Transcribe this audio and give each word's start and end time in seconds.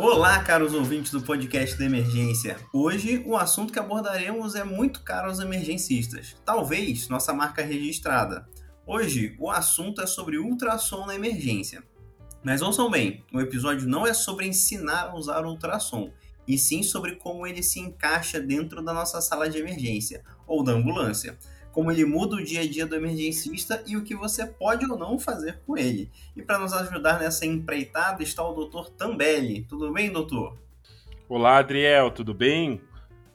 Olá, 0.00 0.38
caros 0.44 0.74
ouvintes 0.74 1.10
do 1.10 1.20
podcast 1.20 1.76
da 1.76 1.84
Emergência. 1.84 2.56
Hoje, 2.72 3.20
o 3.26 3.36
assunto 3.36 3.72
que 3.72 3.80
abordaremos 3.80 4.54
é 4.54 4.62
muito 4.62 5.02
caro 5.02 5.26
aos 5.26 5.40
emergencistas. 5.40 6.36
Talvez 6.44 7.08
nossa 7.08 7.34
marca 7.34 7.64
registrada. 7.64 8.48
Hoje, 8.86 9.34
o 9.40 9.50
assunto 9.50 10.00
é 10.00 10.06
sobre 10.06 10.38
ultrassom 10.38 11.04
na 11.04 11.16
emergência. 11.16 11.82
Mas 12.44 12.62
ouçam 12.62 12.88
bem, 12.88 13.24
o 13.34 13.40
episódio 13.40 13.88
não 13.88 14.06
é 14.06 14.14
sobre 14.14 14.46
ensinar 14.46 15.08
a 15.08 15.16
usar 15.16 15.44
o 15.44 15.48
ultrassom, 15.48 16.12
e 16.46 16.56
sim 16.56 16.84
sobre 16.84 17.16
como 17.16 17.44
ele 17.44 17.60
se 17.60 17.80
encaixa 17.80 18.38
dentro 18.38 18.80
da 18.80 18.92
nossa 18.92 19.20
sala 19.20 19.50
de 19.50 19.58
emergência 19.58 20.22
ou 20.46 20.62
da 20.62 20.70
ambulância 20.70 21.36
como 21.78 21.92
ele 21.92 22.04
muda 22.04 22.34
o 22.34 22.42
dia 22.42 22.62
a 22.62 22.66
dia 22.66 22.84
do 22.84 22.96
emergencista 22.96 23.84
e 23.86 23.96
o 23.96 24.02
que 24.02 24.16
você 24.16 24.44
pode 24.44 24.84
ou 24.90 24.98
não 24.98 25.16
fazer 25.16 25.60
com 25.64 25.78
ele. 25.78 26.10
E 26.34 26.42
para 26.42 26.58
nos 26.58 26.72
ajudar 26.72 27.20
nessa 27.20 27.46
empreitada 27.46 28.20
está 28.20 28.42
o 28.42 28.66
Dr. 28.66 28.90
Tambelli. 28.96 29.62
Tudo 29.62 29.92
bem, 29.92 30.10
doutor? 30.10 30.58
Olá, 31.28 31.58
Adriel, 31.58 32.10
tudo 32.10 32.34
bem? 32.34 32.80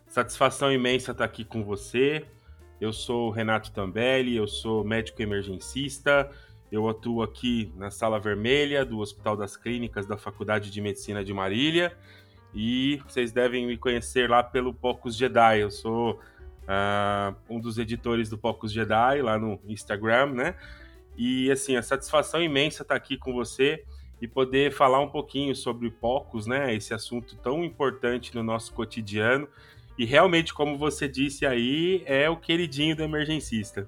Satisfação 0.09 0.73
imensa 0.73 1.11
estar 1.11 1.23
aqui 1.23 1.45
com 1.45 1.63
você. 1.63 2.25
Eu 2.81 2.91
sou 2.91 3.29
Renato 3.29 3.71
Tambelli, 3.71 4.35
eu 4.35 4.45
sou 4.45 4.83
médico 4.83 5.21
emergencista. 5.21 6.29
Eu 6.69 6.89
atuo 6.89 7.23
aqui 7.23 7.71
na 7.77 7.89
Sala 7.91 8.19
Vermelha 8.19 8.83
do 8.83 8.99
Hospital 8.99 9.37
das 9.37 9.55
Clínicas 9.55 10.05
da 10.05 10.17
Faculdade 10.17 10.69
de 10.69 10.81
Medicina 10.81 11.23
de 11.23 11.33
Marília. 11.33 11.95
E 12.53 13.01
vocês 13.07 13.31
devem 13.31 13.65
me 13.65 13.77
conhecer 13.77 14.29
lá 14.29 14.43
pelo 14.43 14.73
Pocos 14.73 15.15
Jedi. 15.15 15.61
Eu 15.61 15.71
sou 15.71 16.19
uh, 16.63 17.35
um 17.49 17.59
dos 17.59 17.77
editores 17.77 18.29
do 18.29 18.37
Pocos 18.37 18.71
Jedi 18.71 19.21
lá 19.21 19.37
no 19.37 19.59
Instagram, 19.67 20.27
né? 20.27 20.55
E 21.17 21.51
assim, 21.51 21.75
a 21.75 21.83
satisfação 21.83 22.41
imensa 22.41 22.81
estar 22.81 22.95
aqui 22.95 23.17
com 23.17 23.33
você 23.33 23.83
e 24.21 24.27
poder 24.27 24.71
falar 24.71 24.99
um 24.99 25.09
pouquinho 25.09 25.55
sobre 25.55 25.89
Pocos, 25.91 26.47
né? 26.47 26.73
Esse 26.73 26.93
assunto 26.93 27.35
tão 27.37 27.63
importante 27.63 28.33
no 28.33 28.43
nosso 28.43 28.73
cotidiano. 28.73 29.47
E 29.97 30.05
realmente, 30.05 30.53
como 30.53 30.77
você 30.77 31.07
disse 31.07 31.45
aí, 31.45 32.01
é 32.05 32.29
o 32.29 32.37
queridinho 32.37 32.95
do 32.95 33.03
emergencista. 33.03 33.87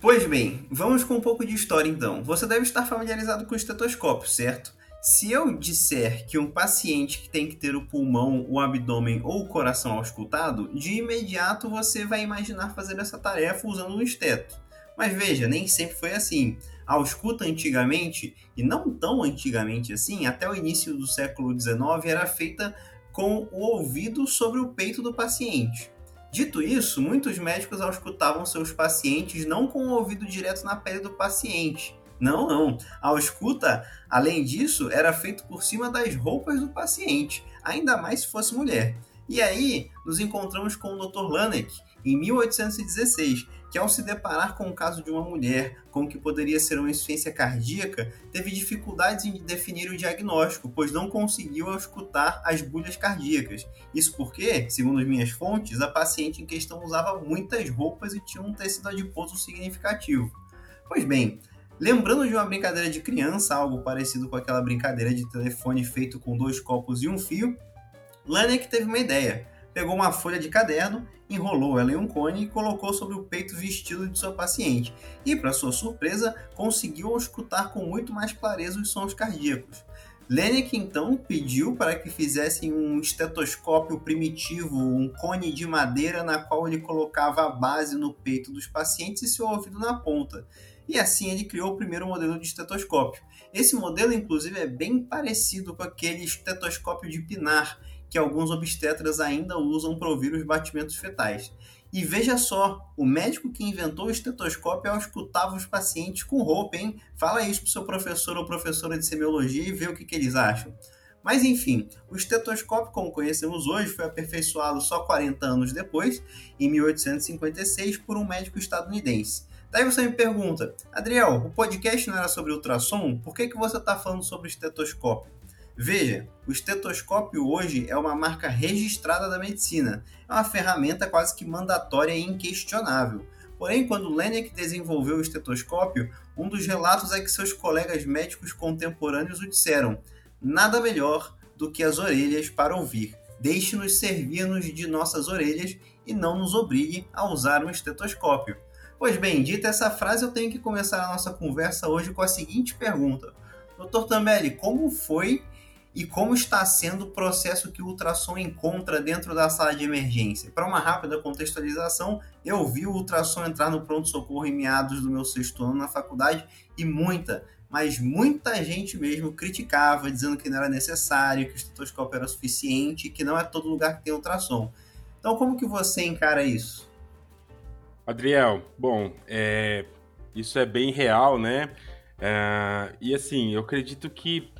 Pois 0.00 0.26
bem, 0.26 0.66
vamos 0.70 1.04
com 1.04 1.14
um 1.14 1.20
pouco 1.20 1.44
de 1.44 1.54
história 1.54 1.88
então. 1.88 2.22
Você 2.22 2.46
deve 2.46 2.62
estar 2.62 2.86
familiarizado 2.86 3.44
com 3.44 3.54
o 3.54 3.56
estetoscópio, 3.56 4.28
certo? 4.28 4.72
Se 5.02 5.32
eu 5.32 5.56
disser 5.56 6.26
que 6.26 6.36
um 6.36 6.50
paciente 6.50 7.20
que 7.20 7.30
tem 7.30 7.48
que 7.48 7.56
ter 7.56 7.74
o 7.74 7.86
pulmão, 7.86 8.44
o 8.46 8.60
abdômen 8.60 9.22
ou 9.24 9.44
o 9.44 9.48
coração 9.48 9.92
auscultado, 9.92 10.68
de 10.74 10.98
imediato 10.98 11.70
você 11.70 12.04
vai 12.04 12.22
imaginar 12.22 12.74
fazer 12.74 12.98
essa 12.98 13.18
tarefa 13.18 13.66
usando 13.66 13.94
um 13.94 14.02
esteto. 14.02 14.60
Mas 14.98 15.14
veja, 15.14 15.48
nem 15.48 15.66
sempre 15.66 15.96
foi 15.96 16.12
assim. 16.12 16.58
A 16.86 16.96
ausculta 16.96 17.46
antigamente, 17.46 18.36
e 18.54 18.62
não 18.62 18.90
tão 18.90 19.22
antigamente 19.22 19.90
assim, 19.90 20.26
até 20.26 20.46
o 20.46 20.54
início 20.54 20.94
do 20.94 21.06
século 21.06 21.58
XIX, 21.58 21.78
era 22.04 22.26
feita 22.26 22.76
com 23.10 23.48
o 23.50 23.60
ouvido 23.60 24.26
sobre 24.26 24.60
o 24.60 24.68
peito 24.68 25.00
do 25.00 25.14
paciente. 25.14 25.90
Dito 26.30 26.60
isso, 26.60 27.00
muitos 27.00 27.38
médicos 27.38 27.80
auscultavam 27.80 28.44
seus 28.44 28.70
pacientes 28.70 29.46
não 29.46 29.66
com 29.66 29.86
o 29.86 29.92
ouvido 29.92 30.26
direto 30.26 30.62
na 30.62 30.76
pele 30.76 31.00
do 31.00 31.10
paciente, 31.10 31.98
não, 32.20 32.46
não. 32.46 32.78
A 33.02 33.14
escuta, 33.18 33.84
além 34.08 34.44
disso, 34.44 34.90
era 34.90 35.12
feito 35.12 35.44
por 35.44 35.62
cima 35.62 35.90
das 35.90 36.14
roupas 36.14 36.60
do 36.60 36.68
paciente, 36.68 37.44
ainda 37.62 37.96
mais 37.96 38.20
se 38.20 38.26
fosse 38.28 38.54
mulher. 38.54 38.96
E 39.28 39.40
aí, 39.40 39.90
nos 40.04 40.18
encontramos 40.18 40.76
com 40.76 40.88
o 40.88 41.08
Dr. 41.08 41.30
Lanek, 41.30 41.72
em 42.04 42.18
1816, 42.18 43.46
que 43.70 43.78
ao 43.78 43.88
se 43.88 44.02
deparar 44.02 44.56
com 44.56 44.68
o 44.68 44.74
caso 44.74 45.02
de 45.02 45.10
uma 45.10 45.22
mulher 45.22 45.76
com 45.90 46.02
o 46.02 46.08
que 46.08 46.18
poderia 46.18 46.58
ser 46.58 46.78
uma 46.78 46.90
insuficiência 46.90 47.32
cardíaca, 47.32 48.12
teve 48.32 48.50
dificuldades 48.50 49.24
em 49.24 49.40
definir 49.44 49.88
o 49.90 49.96
diagnóstico, 49.96 50.68
pois 50.68 50.90
não 50.90 51.08
conseguiu 51.08 51.72
escutar 51.76 52.42
as 52.44 52.60
bulhas 52.60 52.96
cardíacas. 52.96 53.66
Isso 53.94 54.16
porque, 54.16 54.68
segundo 54.68 54.98
as 54.98 55.06
minhas 55.06 55.30
fontes, 55.30 55.80
a 55.80 55.88
paciente 55.88 56.42
em 56.42 56.46
questão 56.46 56.84
usava 56.84 57.20
muitas 57.20 57.70
roupas 57.70 58.12
e 58.12 58.20
tinha 58.20 58.42
um 58.42 58.52
tecido 58.52 58.88
adiposo 58.88 59.36
significativo. 59.36 60.30
Pois 60.88 61.04
bem, 61.04 61.40
Lembrando 61.80 62.28
de 62.28 62.34
uma 62.34 62.44
brincadeira 62.44 62.90
de 62.90 63.00
criança, 63.00 63.54
algo 63.54 63.78
parecido 63.78 64.28
com 64.28 64.36
aquela 64.36 64.60
brincadeira 64.60 65.14
de 65.14 65.26
telefone 65.30 65.82
feito 65.82 66.20
com 66.20 66.36
dois 66.36 66.60
copos 66.60 67.02
e 67.02 67.08
um 67.08 67.18
fio, 67.18 67.56
Lanek 68.26 68.68
teve 68.68 68.84
uma 68.84 68.98
ideia. 68.98 69.48
Pegou 69.72 69.94
uma 69.94 70.12
folha 70.12 70.38
de 70.38 70.50
caderno, 70.50 71.08
enrolou 71.28 71.80
ela 71.80 71.90
em 71.90 71.96
um 71.96 72.06
cone 72.06 72.42
e 72.42 72.48
colocou 72.48 72.92
sobre 72.92 73.14
o 73.14 73.22
peito 73.22 73.56
vestido 73.56 74.06
de 74.06 74.18
sua 74.18 74.32
paciente. 74.32 74.92
E, 75.24 75.34
para 75.34 75.54
sua 75.54 75.72
surpresa, 75.72 76.34
conseguiu 76.54 77.16
escutar 77.16 77.72
com 77.72 77.86
muito 77.86 78.12
mais 78.12 78.30
clareza 78.30 78.78
os 78.78 78.90
sons 78.90 79.14
cardíacos. 79.14 79.82
Lennick 80.28 80.76
então 80.76 81.16
pediu 81.16 81.76
para 81.76 81.96
que 81.98 82.10
fizessem 82.10 82.74
um 82.74 83.00
estetoscópio 83.00 83.98
primitivo, 83.98 84.76
um 84.76 85.08
cone 85.08 85.50
de 85.50 85.66
madeira 85.66 86.22
na 86.22 86.38
qual 86.38 86.68
ele 86.68 86.78
colocava 86.78 87.46
a 87.46 87.48
base 87.48 87.96
no 87.96 88.12
peito 88.12 88.52
dos 88.52 88.66
pacientes 88.66 89.22
e 89.22 89.28
seu 89.28 89.48
ouvido 89.48 89.78
na 89.78 89.94
ponta 89.94 90.46
e 90.90 90.98
assim 90.98 91.30
ele 91.30 91.44
criou 91.44 91.72
o 91.72 91.76
primeiro 91.76 92.04
modelo 92.04 92.36
de 92.36 92.46
estetoscópio. 92.46 93.22
Esse 93.54 93.76
modelo, 93.76 94.12
inclusive, 94.12 94.58
é 94.58 94.66
bem 94.66 95.04
parecido 95.04 95.72
com 95.72 95.84
aquele 95.84 96.24
estetoscópio 96.24 97.08
de 97.08 97.20
pinar 97.20 97.80
que 98.10 98.18
alguns 98.18 98.50
obstetras 98.50 99.20
ainda 99.20 99.56
usam 99.56 99.96
para 99.96 100.08
ouvir 100.08 100.34
os 100.34 100.42
batimentos 100.42 100.96
fetais. 100.96 101.52
E 101.92 102.04
veja 102.04 102.36
só, 102.36 102.92
o 102.96 103.06
médico 103.06 103.52
que 103.52 103.62
inventou 103.62 104.06
o 104.06 104.10
estetoscópio 104.10 104.96
escutava 104.96 105.54
os 105.54 105.64
pacientes 105.64 106.24
com 106.24 106.42
roupa, 106.42 106.76
hein? 106.76 107.00
Fala 107.16 107.42
isso 107.42 107.62
para 107.62 107.70
seu 107.70 107.84
professor 107.84 108.36
ou 108.36 108.44
professora 108.44 108.98
de 108.98 109.06
semiologia 109.06 109.68
e 109.68 109.72
vê 109.72 109.86
o 109.86 109.94
que, 109.94 110.04
que 110.04 110.16
eles 110.16 110.34
acham. 110.34 110.74
Mas 111.22 111.44
enfim, 111.44 111.88
o 112.10 112.16
estetoscópio, 112.16 112.92
como 112.92 113.12
conhecemos 113.12 113.68
hoje, 113.68 113.90
foi 113.90 114.06
aperfeiçoado 114.06 114.80
só 114.80 115.04
40 115.04 115.46
anos 115.46 115.72
depois, 115.72 116.20
em 116.58 116.68
1856, 116.68 117.98
por 117.98 118.16
um 118.16 118.26
médico 118.26 118.58
estadunidense. 118.58 119.49
Daí 119.70 119.84
você 119.84 120.02
me 120.02 120.10
pergunta, 120.10 120.74
Adriel, 120.90 121.46
o 121.46 121.50
podcast 121.50 122.10
não 122.10 122.18
era 122.18 122.26
sobre 122.26 122.52
ultrassom? 122.52 123.16
Por 123.18 123.32
que, 123.32 123.46
que 123.46 123.56
você 123.56 123.76
está 123.76 123.96
falando 123.96 124.24
sobre 124.24 124.48
estetoscópio? 124.48 125.30
Veja, 125.76 126.26
o 126.44 126.50
estetoscópio 126.50 127.48
hoje 127.48 127.88
é 127.88 127.96
uma 127.96 128.16
marca 128.16 128.48
registrada 128.48 129.28
da 129.28 129.38
medicina. 129.38 130.04
É 130.28 130.32
uma 130.32 130.42
ferramenta 130.42 131.06
quase 131.06 131.36
que 131.36 131.44
mandatória 131.44 132.12
e 132.12 132.20
inquestionável. 132.20 133.24
Porém, 133.56 133.86
quando 133.86 134.12
Lennick 134.12 134.50
desenvolveu 134.50 135.18
o 135.18 135.22
estetoscópio, 135.22 136.10
um 136.36 136.48
dos 136.48 136.66
relatos 136.66 137.12
é 137.12 137.20
que 137.20 137.30
seus 137.30 137.52
colegas 137.52 138.04
médicos 138.04 138.52
contemporâneos 138.52 139.38
o 139.38 139.48
disseram: 139.48 140.00
nada 140.42 140.80
melhor 140.80 141.36
do 141.56 141.70
que 141.70 141.84
as 141.84 142.00
orelhas 142.00 142.50
para 142.50 142.76
ouvir. 142.76 143.14
Deixe-nos 143.38 144.00
servir-nos 144.00 144.64
de 144.64 144.88
nossas 144.88 145.28
orelhas 145.28 145.76
e 146.04 146.12
não 146.12 146.36
nos 146.36 146.54
obrigue 146.56 147.06
a 147.12 147.30
usar 147.32 147.64
um 147.64 147.70
estetoscópio. 147.70 148.56
Pois 149.00 149.16
bem, 149.16 149.42
dita 149.42 149.66
essa 149.66 149.90
frase, 149.90 150.22
eu 150.22 150.30
tenho 150.30 150.52
que 150.52 150.58
começar 150.58 151.02
a 151.02 151.08
nossa 151.08 151.32
conversa 151.32 151.88
hoje 151.88 152.12
com 152.12 152.20
a 152.20 152.28
seguinte 152.28 152.74
pergunta. 152.74 153.32
Doutor 153.78 154.04
Tambelli, 154.04 154.50
como 154.50 154.90
foi 154.90 155.42
e 155.94 156.04
como 156.04 156.34
está 156.34 156.62
sendo 156.66 157.06
o 157.06 157.10
processo 157.10 157.72
que 157.72 157.80
o 157.80 157.86
ultrassom 157.86 158.36
encontra 158.36 159.00
dentro 159.00 159.34
da 159.34 159.48
sala 159.48 159.74
de 159.74 159.84
emergência? 159.84 160.50
Para 160.50 160.68
uma 160.68 160.78
rápida 160.78 161.18
contextualização, 161.18 162.20
eu 162.44 162.68
vi 162.68 162.86
o 162.86 162.92
ultrassom 162.92 163.46
entrar 163.46 163.70
no 163.70 163.80
pronto-socorro 163.80 164.44
em 164.44 164.54
meados 164.54 165.00
do 165.00 165.10
meu 165.10 165.24
sexto 165.24 165.64
ano 165.64 165.76
na 165.76 165.88
faculdade 165.88 166.46
e 166.76 166.84
muita, 166.84 167.42
mas 167.70 167.98
muita 167.98 168.62
gente 168.62 168.98
mesmo 168.98 169.32
criticava, 169.32 170.10
dizendo 170.10 170.36
que 170.36 170.50
não 170.50 170.58
era 170.58 170.68
necessário, 170.68 171.46
que 171.46 171.54
o 171.54 171.56
estetoscópio 171.56 172.18
era 172.18 172.28
suficiente 172.28 173.08
que 173.08 173.24
não 173.24 173.38
é 173.38 173.44
todo 173.44 173.66
lugar 173.66 173.96
que 173.96 174.04
tem 174.04 174.12
ultrassom. 174.12 174.70
Então, 175.18 175.36
como 175.36 175.56
que 175.56 175.64
você 175.64 176.04
encara 176.04 176.44
isso? 176.44 176.89
Adriel, 178.10 178.60
bom, 178.76 179.12
é, 179.28 179.84
isso 180.34 180.58
é 180.58 180.66
bem 180.66 180.90
real, 180.90 181.38
né? 181.38 181.70
É, 182.20 182.92
e 183.00 183.14
assim, 183.14 183.54
eu 183.54 183.60
acredito 183.60 184.10
que. 184.10 184.50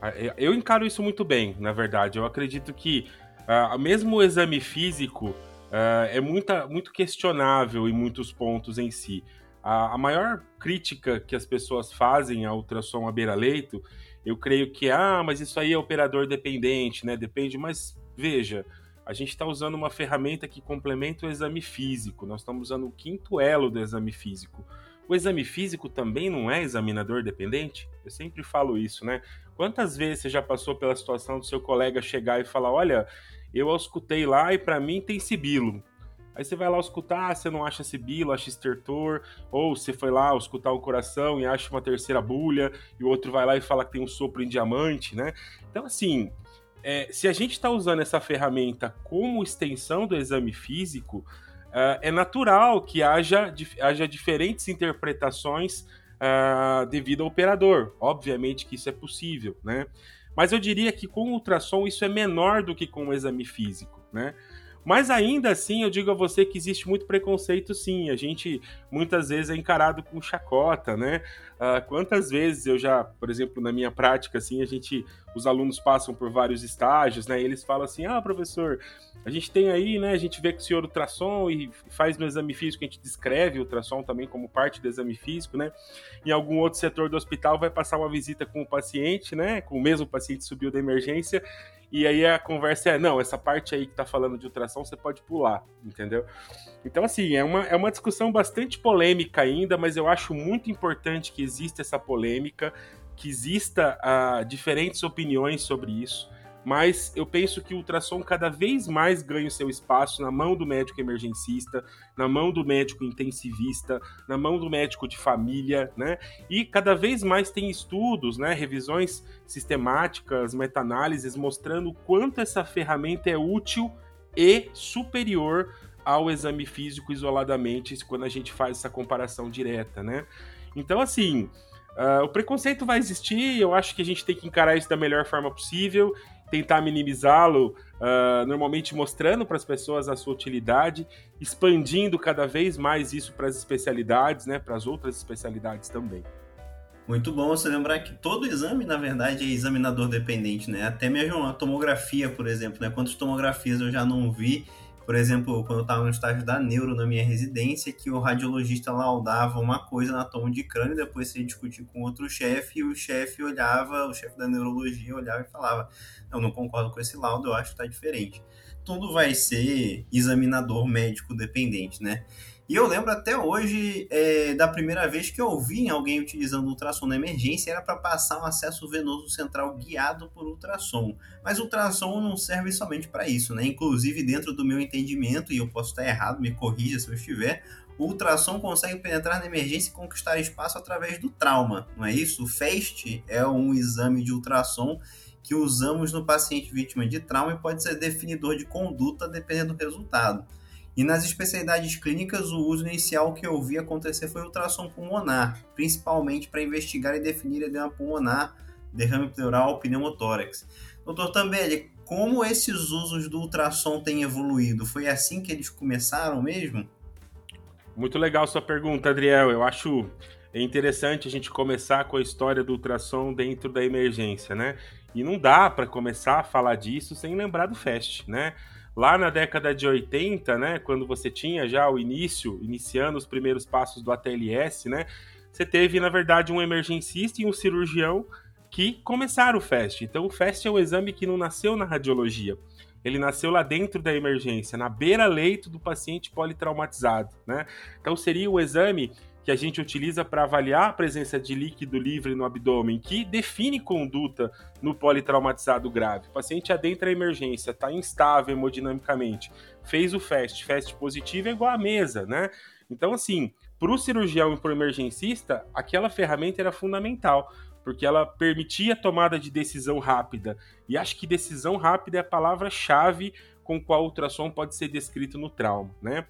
É, 0.00 0.32
eu 0.38 0.54
encaro 0.54 0.86
isso 0.86 1.02
muito 1.02 1.24
bem, 1.24 1.56
na 1.58 1.72
verdade. 1.72 2.16
Eu 2.16 2.24
acredito 2.24 2.72
que 2.72 3.08
uh, 3.40 3.76
mesmo 3.76 4.16
o 4.16 4.22
exame 4.22 4.60
físico 4.60 5.30
uh, 5.30 6.06
é 6.12 6.20
muita, 6.20 6.68
muito 6.68 6.92
questionável 6.92 7.88
em 7.88 7.92
muitos 7.92 8.32
pontos 8.32 8.78
em 8.78 8.92
si. 8.92 9.24
A, 9.60 9.94
a 9.94 9.98
maior 9.98 10.40
crítica 10.60 11.18
que 11.18 11.34
as 11.34 11.44
pessoas 11.44 11.92
fazem 11.92 12.46
ao 12.46 12.58
ultrassom 12.58 13.08
à 13.08 13.10
beira-leito, 13.10 13.82
eu 14.24 14.36
creio 14.36 14.70
que, 14.70 14.88
ah, 14.90 15.24
mas 15.24 15.40
isso 15.40 15.58
aí 15.58 15.72
é 15.72 15.76
operador 15.76 16.28
dependente, 16.28 17.04
né? 17.04 17.16
Depende, 17.16 17.58
mas 17.58 18.00
veja, 18.16 18.64
a 19.04 19.12
gente 19.12 19.30
está 19.30 19.44
usando 19.44 19.74
uma 19.74 19.90
ferramenta 19.90 20.46
que 20.46 20.60
complementa 20.60 21.26
o 21.26 21.30
exame 21.30 21.60
físico. 21.60 22.24
Nós 22.24 22.40
estamos 22.40 22.62
usando 22.62 22.86
o 22.86 22.92
quinto 22.92 23.40
elo 23.40 23.70
do 23.70 23.80
exame 23.80 24.12
físico. 24.12 24.64
O 25.08 25.14
exame 25.14 25.44
físico 25.44 25.88
também 25.88 26.30
não 26.30 26.50
é 26.50 26.62
examinador 26.62 27.22
dependente? 27.22 27.88
Eu 28.04 28.10
sempre 28.10 28.42
falo 28.42 28.78
isso, 28.78 29.04
né? 29.04 29.20
Quantas 29.56 29.96
vezes 29.96 30.22
você 30.22 30.28
já 30.28 30.40
passou 30.40 30.74
pela 30.76 30.94
situação 30.94 31.38
do 31.38 31.44
seu 31.44 31.60
colega 31.60 32.00
chegar 32.00 32.40
e 32.40 32.44
falar: 32.44 32.70
Olha, 32.70 33.06
eu 33.52 33.74
escutei 33.74 34.24
lá 34.24 34.54
e 34.54 34.58
para 34.58 34.78
mim 34.78 35.00
tem 35.00 35.18
sibilo. 35.18 35.82
Aí 36.34 36.44
você 36.44 36.56
vai 36.56 36.68
lá 36.70 36.78
escutar, 36.78 37.34
você 37.36 37.50
não 37.50 37.64
acha 37.64 37.84
sibilo, 37.84 38.32
acha 38.32 38.48
estertor, 38.48 39.20
ou 39.50 39.76
você 39.76 39.92
foi 39.92 40.10
lá 40.10 40.34
escutar 40.34 40.72
o 40.72 40.80
coração 40.80 41.38
e 41.38 41.44
acha 41.44 41.70
uma 41.70 41.82
terceira 41.82 42.22
bulha, 42.22 42.72
e 42.98 43.04
o 43.04 43.08
outro 43.08 43.30
vai 43.30 43.44
lá 43.44 43.54
e 43.54 43.60
fala 43.60 43.84
que 43.84 43.92
tem 43.92 44.00
um 44.02 44.06
sopro 44.06 44.42
em 44.42 44.48
diamante, 44.48 45.14
né? 45.14 45.34
Então, 45.70 45.84
assim, 45.84 46.32
é, 46.82 47.08
se 47.10 47.28
a 47.28 47.32
gente 47.32 47.52
está 47.52 47.70
usando 47.70 48.00
essa 48.00 48.20
ferramenta 48.20 48.94
como 49.04 49.42
extensão 49.42 50.06
do 50.06 50.16
exame 50.16 50.52
físico, 50.52 51.24
uh, 51.68 51.98
é 52.00 52.10
natural 52.10 52.82
que 52.82 53.02
haja, 53.02 53.54
haja 53.80 54.08
diferentes 54.08 54.68
interpretações 54.68 55.86
uh, 56.20 56.86
devido 56.86 57.22
ao 57.22 57.28
operador. 57.28 57.94
Obviamente 58.00 58.66
que 58.66 58.74
isso 58.74 58.88
é 58.88 58.92
possível, 58.92 59.56
né? 59.62 59.86
Mas 60.36 60.50
eu 60.50 60.58
diria 60.58 60.90
que 60.92 61.06
com 61.06 61.30
o 61.30 61.32
ultrassom 61.32 61.86
isso 61.86 62.04
é 62.04 62.08
menor 62.08 62.62
do 62.62 62.74
que 62.74 62.86
com 62.86 63.08
o 63.08 63.12
exame 63.12 63.44
físico, 63.44 64.00
né? 64.12 64.34
Mas 64.84 65.10
ainda 65.10 65.50
assim, 65.50 65.82
eu 65.82 65.90
digo 65.90 66.10
a 66.10 66.14
você 66.14 66.44
que 66.44 66.58
existe 66.58 66.88
muito 66.88 67.06
preconceito, 67.06 67.72
sim. 67.74 68.10
A 68.10 68.16
gente 68.16 68.60
muitas 68.92 69.30
vezes 69.30 69.48
é 69.48 69.56
encarado 69.56 70.02
com 70.02 70.20
chacota, 70.20 70.96
né? 70.96 71.22
Uh, 71.54 71.84
quantas 71.88 72.28
vezes 72.28 72.66
eu 72.66 72.78
já, 72.78 73.02
por 73.02 73.30
exemplo, 73.30 73.62
na 73.62 73.72
minha 73.72 73.90
prática, 73.90 74.36
assim, 74.36 74.60
a 74.60 74.66
gente, 74.66 75.04
os 75.34 75.46
alunos 75.46 75.80
passam 75.80 76.14
por 76.14 76.30
vários 76.30 76.62
estágios, 76.62 77.26
né? 77.26 77.40
E 77.40 77.44
eles 77.44 77.64
falam 77.64 77.84
assim: 77.84 78.04
ah, 78.04 78.20
professor, 78.20 78.78
a 79.24 79.30
gente 79.30 79.50
tem 79.50 79.70
aí, 79.70 79.98
né? 79.98 80.12
A 80.12 80.18
gente 80.18 80.42
vê 80.42 80.52
que 80.52 80.58
o 80.58 80.62
senhor 80.62 80.84
ultrassom 80.84 81.48
e 81.48 81.70
faz 81.88 82.18
no 82.18 82.26
exame 82.26 82.52
físico, 82.52 82.84
a 82.84 82.86
gente 82.86 83.00
descreve 83.00 83.58
o 83.58 83.62
ultrassom 83.62 84.02
também 84.02 84.26
como 84.26 84.46
parte 84.46 84.82
do 84.82 84.88
exame 84.88 85.14
físico, 85.14 85.56
né? 85.56 85.72
Em 86.26 86.30
algum 86.30 86.58
outro 86.58 86.78
setor 86.78 87.08
do 87.08 87.16
hospital 87.16 87.58
vai 87.58 87.70
passar 87.70 87.96
uma 87.96 88.10
visita 88.10 88.44
com 88.44 88.60
o 88.60 88.66
paciente, 88.66 89.34
né? 89.34 89.62
Com 89.62 89.78
o 89.78 89.82
mesmo 89.82 90.06
paciente 90.06 90.44
subiu 90.44 90.70
da 90.70 90.78
emergência 90.78 91.42
e 91.92 92.06
aí 92.06 92.24
a 92.24 92.38
conversa 92.38 92.88
é, 92.88 92.98
não, 92.98 93.20
essa 93.20 93.36
parte 93.36 93.74
aí 93.74 93.86
que 93.86 93.92
tá 93.92 94.06
falando 94.06 94.38
de 94.38 94.46
ultrassom 94.46 94.82
você 94.82 94.96
pode 94.96 95.20
pular, 95.22 95.62
entendeu? 95.84 96.24
Então, 96.82 97.04
assim, 97.04 97.36
é 97.36 97.44
uma, 97.44 97.64
é 97.66 97.76
uma 97.76 97.90
discussão 97.90 98.32
bastante 98.32 98.78
polêmica 98.82 99.42
ainda, 99.42 99.78
mas 99.78 99.96
eu 99.96 100.08
acho 100.08 100.34
muito 100.34 100.70
importante 100.70 101.32
que 101.32 101.42
exista 101.42 101.80
essa 101.80 101.98
polêmica, 101.98 102.72
que 103.16 103.28
exista 103.28 103.98
uh, 104.02 104.44
diferentes 104.44 105.02
opiniões 105.02 105.62
sobre 105.62 105.92
isso 105.92 106.32
mas 106.64 107.12
eu 107.16 107.26
penso 107.26 107.60
que 107.62 107.74
o 107.74 107.78
ultrassom 107.78 108.22
cada 108.22 108.48
vez 108.48 108.86
mais 108.86 109.22
ganha 109.22 109.48
o 109.48 109.50
seu 109.50 109.68
espaço 109.68 110.22
na 110.22 110.30
mão 110.30 110.54
do 110.54 110.64
médico 110.64 111.00
emergencista, 111.00 111.84
na 112.16 112.28
mão 112.28 112.52
do 112.52 112.64
médico 112.64 113.04
intensivista, 113.04 114.00
na 114.28 114.38
mão 114.38 114.58
do 114.58 114.70
médico 114.70 115.08
de 115.08 115.18
família, 115.18 115.92
né? 115.96 116.18
E 116.48 116.64
cada 116.64 116.94
vez 116.94 117.22
mais 117.22 117.50
tem 117.50 117.68
estudos, 117.68 118.38
né, 118.38 118.52
revisões 118.52 119.24
sistemáticas, 119.46 120.54
meta-análises 120.54 121.36
mostrando 121.36 121.90
o 121.90 121.94
quanto 121.94 122.40
essa 122.40 122.64
ferramenta 122.64 123.28
é 123.28 123.36
útil 123.36 123.90
e 124.36 124.70
superior 124.72 125.74
ao 126.04 126.30
exame 126.30 126.66
físico 126.66 127.12
isoladamente 127.12 127.96
quando 128.04 128.24
a 128.24 128.28
gente 128.28 128.52
faz 128.52 128.78
essa 128.78 128.90
comparação 128.90 129.50
direta, 129.50 130.02
né? 130.02 130.26
Então, 130.74 131.00
assim, 131.00 131.48
Uh, 131.94 132.24
o 132.24 132.28
preconceito 132.28 132.86
vai 132.86 132.98
existir, 132.98 133.60
eu 133.60 133.74
acho 133.74 133.94
que 133.94 134.00
a 134.00 134.04
gente 134.04 134.24
tem 134.24 134.34
que 134.34 134.46
encarar 134.46 134.76
isso 134.76 134.88
da 134.88 134.96
melhor 134.96 135.26
forma 135.26 135.50
possível 135.50 136.14
tentar 136.52 136.82
minimizá-lo, 136.82 137.74
uh, 137.98 138.46
normalmente 138.46 138.94
mostrando 138.94 139.46
para 139.46 139.56
as 139.56 139.64
pessoas 139.64 140.06
a 140.06 140.14
sua 140.14 140.34
utilidade, 140.34 141.06
expandindo 141.40 142.18
cada 142.18 142.46
vez 142.46 142.76
mais 142.76 143.14
isso 143.14 143.32
para 143.32 143.46
as 143.46 143.56
especialidades, 143.56 144.44
né, 144.44 144.58
para 144.58 144.76
as 144.76 144.86
outras 144.86 145.16
especialidades 145.16 145.88
também. 145.88 146.22
Muito 147.08 147.32
bom 147.32 147.48
você 147.48 147.70
lembrar 147.70 148.00
que 148.00 148.12
todo 148.12 148.46
exame, 148.46 148.84
na 148.84 148.98
verdade, 148.98 149.44
é 149.44 149.48
examinador 149.48 150.08
dependente, 150.08 150.70
né? 150.70 150.86
Até 150.86 151.10
mesmo 151.10 151.42
a 151.42 151.52
tomografia, 151.52 152.28
por 152.28 152.46
exemplo, 152.46 152.78
né? 152.80 152.90
Quantas 152.90 153.14
tomografias 153.14 153.80
eu 153.80 153.90
já 153.90 154.04
não 154.04 154.30
vi 154.30 154.66
por 155.04 155.14
exemplo, 155.14 155.64
quando 155.64 155.80
eu 155.80 155.82
estava 155.82 156.02
no 156.02 156.10
estágio 156.10 156.44
da 156.44 156.58
neuro 156.58 156.94
na 156.94 157.06
minha 157.06 157.24
residência, 157.24 157.92
que 157.92 158.10
o 158.10 158.18
radiologista 158.20 158.92
laudava 158.92 159.58
uma 159.58 159.78
coisa 159.86 160.12
na 160.12 160.24
toma 160.24 160.50
de 160.50 160.62
crânio, 160.64 160.96
depois 160.96 161.28
você 161.28 161.42
discutir 161.42 161.84
com 161.84 162.02
outro 162.02 162.28
chefe, 162.28 162.80
e 162.80 162.84
o 162.84 162.94
chefe 162.94 163.42
olhava, 163.42 164.06
o 164.06 164.14
chefe 164.14 164.36
da 164.36 164.48
neurologia 164.48 165.14
olhava 165.14 165.42
e 165.42 165.50
falava: 165.50 165.88
Eu 166.32 166.40
não 166.40 166.50
concordo 166.50 166.90
com 166.90 167.00
esse 167.00 167.16
laudo, 167.16 167.48
eu 167.48 167.54
acho 167.54 167.74
que 167.74 167.82
está 167.82 167.86
diferente. 167.86 168.42
Tudo 168.84 169.12
vai 169.12 169.34
ser 169.34 170.06
examinador 170.12 170.86
médico 170.86 171.36
dependente, 171.36 172.02
né? 172.02 172.24
E 172.72 172.74
eu 172.74 172.86
lembro 172.86 173.10
até 173.10 173.36
hoje 173.36 174.08
é, 174.10 174.54
da 174.54 174.66
primeira 174.66 175.06
vez 175.06 175.28
que 175.28 175.38
eu 175.38 175.60
vi 175.60 175.90
alguém 175.90 176.20
utilizando 176.20 176.66
ultrassom 176.66 177.04
na 177.04 177.16
emergência, 177.16 177.70
era 177.70 177.82
para 177.82 177.96
passar 177.96 178.40
um 178.40 178.46
acesso 178.46 178.88
venoso 178.88 179.28
central 179.28 179.76
guiado 179.76 180.30
por 180.30 180.46
ultrassom. 180.46 181.14
Mas 181.44 181.58
ultrassom 181.58 182.18
não 182.22 182.34
serve 182.34 182.72
somente 182.72 183.08
para 183.08 183.28
isso, 183.28 183.54
né? 183.54 183.66
Inclusive, 183.66 184.22
dentro 184.22 184.54
do 184.54 184.64
meu 184.64 184.80
entendimento, 184.80 185.52
e 185.52 185.58
eu 185.58 185.68
posso 185.68 185.90
estar 185.90 186.06
errado, 186.06 186.40
me 186.40 186.50
corrija 186.54 186.98
se 186.98 187.08
eu 187.08 187.14
estiver, 187.14 187.62
o 187.98 188.06
ultrassom 188.06 188.58
consegue 188.58 189.00
penetrar 189.00 189.38
na 189.38 189.44
emergência 189.44 189.90
e 189.90 189.92
conquistar 189.92 190.40
espaço 190.40 190.78
através 190.78 191.18
do 191.18 191.28
trauma, 191.28 191.86
não 191.94 192.06
é 192.06 192.14
isso? 192.14 192.44
O 192.44 192.48
FAST 192.48 193.22
é 193.28 193.46
um 193.46 193.74
exame 193.74 194.24
de 194.24 194.32
ultrassom 194.32 194.98
que 195.42 195.54
usamos 195.54 196.10
no 196.10 196.24
paciente 196.24 196.72
vítima 196.72 197.06
de 197.06 197.20
trauma 197.20 197.52
e 197.52 197.58
pode 197.58 197.82
ser 197.82 197.96
definidor 197.96 198.56
de 198.56 198.64
conduta 198.64 199.28
dependendo 199.28 199.74
do 199.74 199.84
resultado. 199.84 200.46
E 200.96 201.04
nas 201.04 201.24
especialidades 201.24 201.96
clínicas, 201.96 202.50
o 202.50 202.66
uso 202.66 202.86
inicial 202.86 203.32
que 203.32 203.46
eu 203.46 203.60
vi 203.62 203.78
acontecer 203.78 204.28
foi 204.28 204.42
ultrassom 204.42 204.90
pulmonar, 204.90 205.58
principalmente 205.74 206.48
para 206.48 206.62
investigar 206.62 207.14
e 207.14 207.20
definir 207.20 207.62
edema 207.62 207.90
pulmonar, 207.90 208.54
derrame 208.92 209.28
pleural, 209.28 209.80
pneumotórax. 209.80 210.68
Doutor 211.04 211.32
Tambelli, 211.32 211.90
como 212.04 212.44
esses 212.44 212.90
usos 212.90 213.28
do 213.28 213.40
ultrassom 213.40 214.00
têm 214.00 214.22
evoluído? 214.22 214.84
Foi 214.84 215.06
assim 215.06 215.42
que 215.42 215.50
eles 215.50 215.70
começaram 215.70 216.42
mesmo? 216.42 216.86
Muito 217.96 218.18
legal 218.18 218.46
sua 218.46 218.60
pergunta, 218.60 219.10
Adriel. 219.10 219.50
Eu 219.50 219.62
acho 219.62 220.08
interessante 220.54 221.26
a 221.26 221.30
gente 221.30 221.50
começar 221.50 222.04
com 222.04 222.18
a 222.18 222.22
história 222.22 222.62
do 222.62 222.72
ultrassom 222.72 223.32
dentro 223.32 223.72
da 223.72 223.82
emergência, 223.82 224.54
né? 224.54 224.76
E 225.14 225.24
não 225.24 225.38
dá 225.38 225.70
para 225.70 225.86
começar 225.86 226.40
a 226.40 226.42
falar 226.44 226.74
disso 226.76 227.14
sem 227.14 227.34
lembrar 227.34 227.66
do 227.66 227.74
FAST, 227.74 228.28
né? 228.28 228.54
Lá 228.94 229.16
na 229.16 229.30
década 229.30 229.74
de 229.74 229.86
80, 229.86 230.58
né, 230.58 230.78
quando 230.78 231.06
você 231.06 231.30
tinha 231.30 231.66
já 231.66 231.88
o 231.88 231.98
início, 231.98 232.58
iniciando 232.62 233.16
os 233.16 233.26
primeiros 233.26 233.64
passos 233.64 234.02
do 234.02 234.12
ATLS, 234.12 234.88
né, 234.88 235.06
você 235.50 235.64
teve, 235.64 235.98
na 236.00 236.08
verdade, 236.08 236.52
um 236.52 236.60
emergencista 236.60 237.40
e 237.40 237.46
um 237.46 237.52
cirurgião 237.52 238.26
que 238.70 238.94
começaram 239.04 239.58
o 239.58 239.62
FAST. 239.62 240.02
Então, 240.02 240.26
o 240.26 240.30
FAST 240.30 240.66
é 240.66 240.70
um 240.70 240.78
exame 240.78 241.12
que 241.12 241.26
não 241.26 241.36
nasceu 241.36 241.76
na 241.76 241.84
radiologia. 241.84 242.56
Ele 243.04 243.18
nasceu 243.18 243.50
lá 243.50 243.62
dentro 243.62 244.00
da 244.00 244.14
emergência, 244.14 244.78
na 244.78 244.88
beira-leito 244.88 245.68
do 245.68 245.78
paciente 245.78 246.30
politraumatizado, 246.30 247.34
né? 247.46 247.66
Então, 248.00 248.16
seria 248.16 248.50
o 248.50 248.60
exame 248.60 249.12
que 249.44 249.50
a 249.50 249.56
gente 249.56 249.80
utiliza 249.80 250.24
para 250.24 250.44
avaliar 250.44 250.90
a 250.90 250.92
presença 250.92 251.38
de 251.38 251.54
líquido 251.54 251.98
livre 251.98 252.34
no 252.34 252.44
abdômen, 252.44 252.98
que 252.98 253.24
define 253.24 253.80
conduta 253.80 254.50
no 254.80 254.94
politraumatizado 254.94 255.90
grave. 255.90 256.28
O 256.28 256.32
paciente 256.32 256.72
adentra 256.72 257.08
a 257.08 257.12
emergência, 257.12 257.72
está 257.72 257.92
instável 257.92 258.54
hemodinamicamente, 258.54 259.50
fez 259.82 260.14
o 260.14 260.20
FAST, 260.20 260.64
FAST 260.64 260.94
positivo 260.94 261.48
é 261.48 261.52
igual 261.52 261.70
à 261.70 261.78
mesa, 261.78 262.24
né? 262.26 262.50
Então, 262.88 263.12
assim, 263.12 263.52
para 263.78 263.90
o 263.90 263.98
cirurgião 263.98 264.52
e 264.52 264.56
para 264.56 264.70
o 264.70 264.74
emergencista, 264.74 265.66
aquela 265.74 266.10
ferramenta 266.10 266.60
era 266.60 266.70
fundamental, 266.70 267.50
porque 267.82 268.06
ela 268.06 268.24
permitia 268.24 268.92
a 268.92 268.96
tomada 268.96 269.38
de 269.38 269.50
decisão 269.50 269.98
rápida. 269.98 270.56
E 270.88 270.96
acho 270.96 271.16
que 271.18 271.26
decisão 271.26 271.76
rápida 271.76 272.18
é 272.18 272.20
a 272.20 272.24
palavra-chave 272.24 273.32
com 273.64 273.82
qual 273.82 274.02
o 274.02 274.04
ultrassom 274.04 274.50
pode 274.50 274.74
ser 274.76 274.88
descrito 274.88 275.38
no 275.38 275.48
trauma, 275.48 275.94
né? 276.00 276.26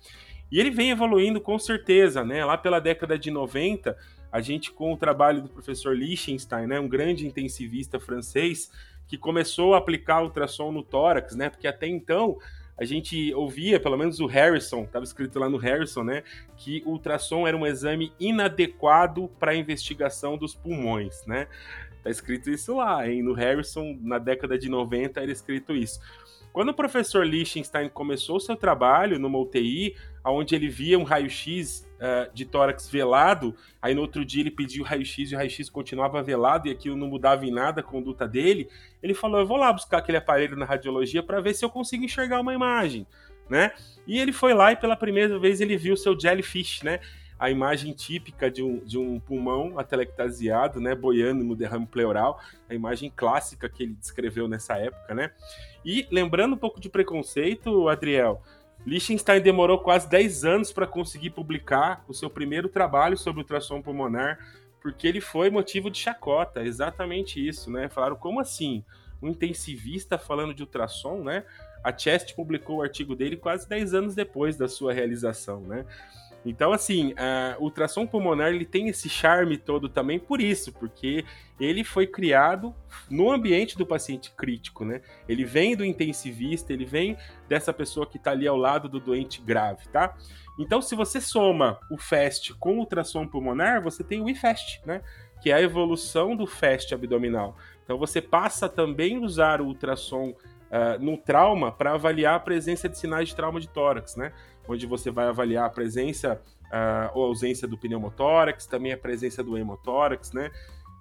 E 0.53 0.61
ele 0.61 0.71
vem 0.71 0.91
evoluindo 0.91 1.41
com 1.41 1.59
certeza, 1.59 2.23
né? 2.23 2.45
Lá 2.45 2.59
pela 2.59 2.79
década 2.79 3.19
de 3.19 3.31
90, 3.31 3.97
a 4.31 4.41
gente 4.43 4.71
com 4.71 4.93
o 4.93 4.97
trabalho 4.99 5.41
do 5.41 5.49
professor 5.49 5.97
Lichtenstein, 5.97 6.67
né, 6.67 6.79
um 6.79 6.87
grande 6.87 7.27
intensivista 7.27 7.99
francês, 7.99 8.71
que 9.09 9.17
começou 9.17 9.73
a 9.75 9.79
aplicar 9.79 10.23
ultrassom 10.23 10.71
no 10.71 10.83
tórax, 10.83 11.35
né? 11.35 11.49
Porque 11.49 11.67
até 11.67 11.87
então 11.87 12.37
a 12.77 12.85
gente 12.85 13.33
ouvia, 13.33 13.81
pelo 13.81 13.97
menos 13.97 14.21
o 14.21 14.27
Harrison, 14.27 14.83
estava 14.83 15.05
escrito 15.05 15.39
lá 15.39 15.49
no 15.49 15.57
Harrison, 15.57 16.03
né, 16.03 16.23
que 16.57 16.83
o 16.85 16.91
ultrassom 16.91 17.47
era 17.47 17.57
um 17.57 17.67
exame 17.67 18.13
inadequado 18.19 19.29
para 19.39 19.53
a 19.53 19.57
investigação 19.57 20.37
dos 20.37 20.55
pulmões, 20.55 21.25
né? 21.27 21.47
Tá 22.03 22.11
escrito 22.11 22.51
isso 22.51 22.77
lá, 22.77 23.09
hein? 23.09 23.23
No 23.23 23.33
Harrison, 23.33 23.97
na 24.03 24.19
década 24.19 24.59
de 24.59 24.69
90, 24.69 25.19
era 25.19 25.31
escrito 25.31 25.75
isso. 25.75 25.99
Quando 26.53 26.69
o 26.71 26.75
professor 26.75 27.27
Lichtenstein 27.27 27.89
começou 27.89 28.39
seu 28.39 28.57
trabalho 28.57 29.19
numa 29.19 29.39
UTI, 29.39 29.97
onde 30.31 30.55
ele 30.55 30.69
via 30.69 30.99
um 30.99 31.03
raio-x 31.03 31.89
uh, 31.97 32.33
de 32.33 32.45
tórax 32.45 32.89
velado, 32.89 33.55
aí 33.81 33.95
no 33.95 34.03
outro 34.03 34.25
dia 34.25 34.43
ele 34.43 34.51
pediu 34.51 34.85
o 34.85 34.87
raio-x 34.87 35.31
e 35.31 35.35
o 35.35 35.39
raio-x 35.39 35.69
continuava 35.69 36.23
velado 36.23 36.69
e 36.69 36.71
aquilo 36.71 36.97
não 36.97 37.09
mudava 37.09 37.45
em 37.45 37.51
nada 37.51 37.81
a 37.81 37.85
conduta 37.85 38.29
dele, 38.29 38.69
ele 39.03 39.15
falou: 39.15 39.41
Eu 39.41 39.47
vou 39.47 39.57
lá 39.57 39.73
buscar 39.73 39.99
aquele 39.99 40.19
aparelho 40.19 40.57
na 40.57 40.65
radiologia 40.65 41.23
para 41.23 41.41
ver 41.41 41.55
se 41.55 41.65
eu 41.65 41.71
consigo 41.71 42.05
enxergar 42.05 42.41
uma 42.41 42.55
imagem. 42.55 43.07
Né? 43.51 43.73
E 44.07 44.19
ele 44.19 44.33
foi 44.33 44.55
lá 44.55 44.73
e 44.73 44.77
pela 44.77 44.97
primeira 44.97 45.39
vez 45.39 45.61
ele 45.61 45.77
viu 45.77 45.95
o 45.95 45.97
seu 45.97 46.19
jellyfish, 46.19 46.83
né? 46.83 47.01
a 47.43 47.51
imagem 47.51 47.93
típica 47.93 48.49
de 48.49 48.63
um, 48.63 48.79
de 48.79 48.97
um 48.97 49.19
pulmão 49.19 49.77
atelectasiado, 49.77 50.81
né, 50.81 50.95
boiando 50.95 51.43
no 51.43 51.57
derrame 51.57 51.87
pleural, 51.87 52.41
a 52.71 52.75
imagem 52.75 53.13
clássica 53.15 53.69
que 53.69 53.83
ele 53.83 53.95
descreveu 53.95 54.47
nessa 54.47 54.77
época, 54.77 55.13
né? 55.13 55.33
E 55.85 56.07
lembrando 56.09 56.55
um 56.55 56.57
pouco 56.57 56.79
de 56.79 56.89
preconceito, 56.89 57.89
Adriel, 57.89 58.41
Liechtenstein 58.87 59.41
demorou 59.41 59.79
quase 59.79 60.09
10 60.09 60.45
anos 60.45 60.73
para 60.73 60.87
conseguir 60.87 61.31
publicar 61.31 62.05
o 62.09 62.15
seu 62.15 62.29
primeiro 62.29 62.69
trabalho 62.69 63.17
sobre 63.17 63.41
ultrassom 63.41 63.81
pulmonar, 63.81 64.39
porque 64.81 65.07
ele 65.07 65.21
foi 65.21 65.51
motivo 65.51 65.91
de 65.91 65.99
chacota, 65.99 66.63
exatamente 66.65 67.47
isso, 67.47 67.71
né? 67.71 67.89
Falaram, 67.89 68.17
como 68.17 68.41
assim? 68.41 68.85
um 69.23 69.29
intensivista 69.29 70.19
falando 70.19 70.53
de 70.53 70.63
ultrassom, 70.63 71.23
né? 71.23 71.45
A 71.83 71.97
Chest 71.97 72.35
publicou 72.35 72.79
o 72.79 72.83
artigo 72.83 73.15
dele 73.15 73.37
quase 73.37 73.69
10 73.69 73.95
anos 73.95 74.15
depois 74.15 74.57
da 74.57 74.69
sua 74.69 74.93
realização, 74.93 75.61
né? 75.61 75.87
Então, 76.45 76.73
assim, 76.73 77.15
o 77.59 77.65
ultrassom 77.65 78.07
pulmonar 78.07 78.49
ele 78.49 78.65
tem 78.65 78.89
esse 78.89 79.09
charme 79.09 79.57
todo 79.57 79.89
também 79.89 80.19
por 80.19 80.41
isso, 80.41 80.73
porque 80.73 81.25
ele 81.61 81.85
foi 81.85 82.07
criado 82.07 82.75
no 83.09 83.31
ambiente 83.31 83.79
do 83.79 83.87
paciente 83.87 84.33
crítico, 84.33 84.85
né? 84.85 85.01
Ele 85.29 85.45
vem 85.45 85.77
do 85.77 85.85
intensivista, 85.85 86.73
ele 86.73 86.85
vem 86.85 87.17
dessa 87.49 87.73
pessoa 87.73 88.07
que 88.07 88.17
está 88.17 88.33
ali 88.33 88.49
ao 88.49 88.57
lado 88.57 88.89
do 88.89 88.99
doente 88.99 89.41
grave, 89.41 89.89
tá? 89.89 90.17
Então, 90.59 90.83
se 90.83 90.95
você 90.95 91.21
soma 91.21 91.79
o 91.91 91.97
FAST 91.97 92.55
com 92.55 92.75
o 92.75 92.79
ultrassom 92.81 93.27
pulmonar, 93.27 93.83
você 93.83 94.03
tem 94.03 94.21
o 94.21 94.29
IFAST, 94.29 94.83
né? 94.85 95.01
Que 95.41 95.51
é 95.51 95.55
a 95.55 95.63
evolução 95.63 96.37
do 96.37 96.47
FAST 96.47 96.93
abdominal. 96.93 97.57
Então, 97.85 97.97
você 97.97 98.21
passa 98.21 98.69
também 98.69 99.17
a 99.17 99.21
usar 99.21 99.61
o 99.61 99.67
ultrassom 99.67 100.31
uh, 100.31 100.99
no 101.01 101.17
trauma 101.17 101.73
para 101.73 101.93
avaliar 101.93 102.35
a 102.35 102.41
presença 102.41 102.89
de 102.89 102.99
sinais 102.99 103.29
de 103.29 103.37
trauma 103.37 103.61
de 103.61 103.69
tórax, 103.69 104.17
né? 104.17 104.33
Onde 104.69 104.87
você 104.87 105.11
vai 105.11 105.27
avaliar 105.27 105.67
a 105.67 105.71
presença 105.71 106.41
uh, 106.73 107.19
ou 107.19 107.27
ausência 107.27 107.69
do 107.69 107.77
pneumotórax, 107.77 108.67
também 108.67 108.93
a 108.93 108.99
presença 108.99 109.43
do 109.43 109.57
hemotórax, 109.57 110.33
né? 110.33 110.51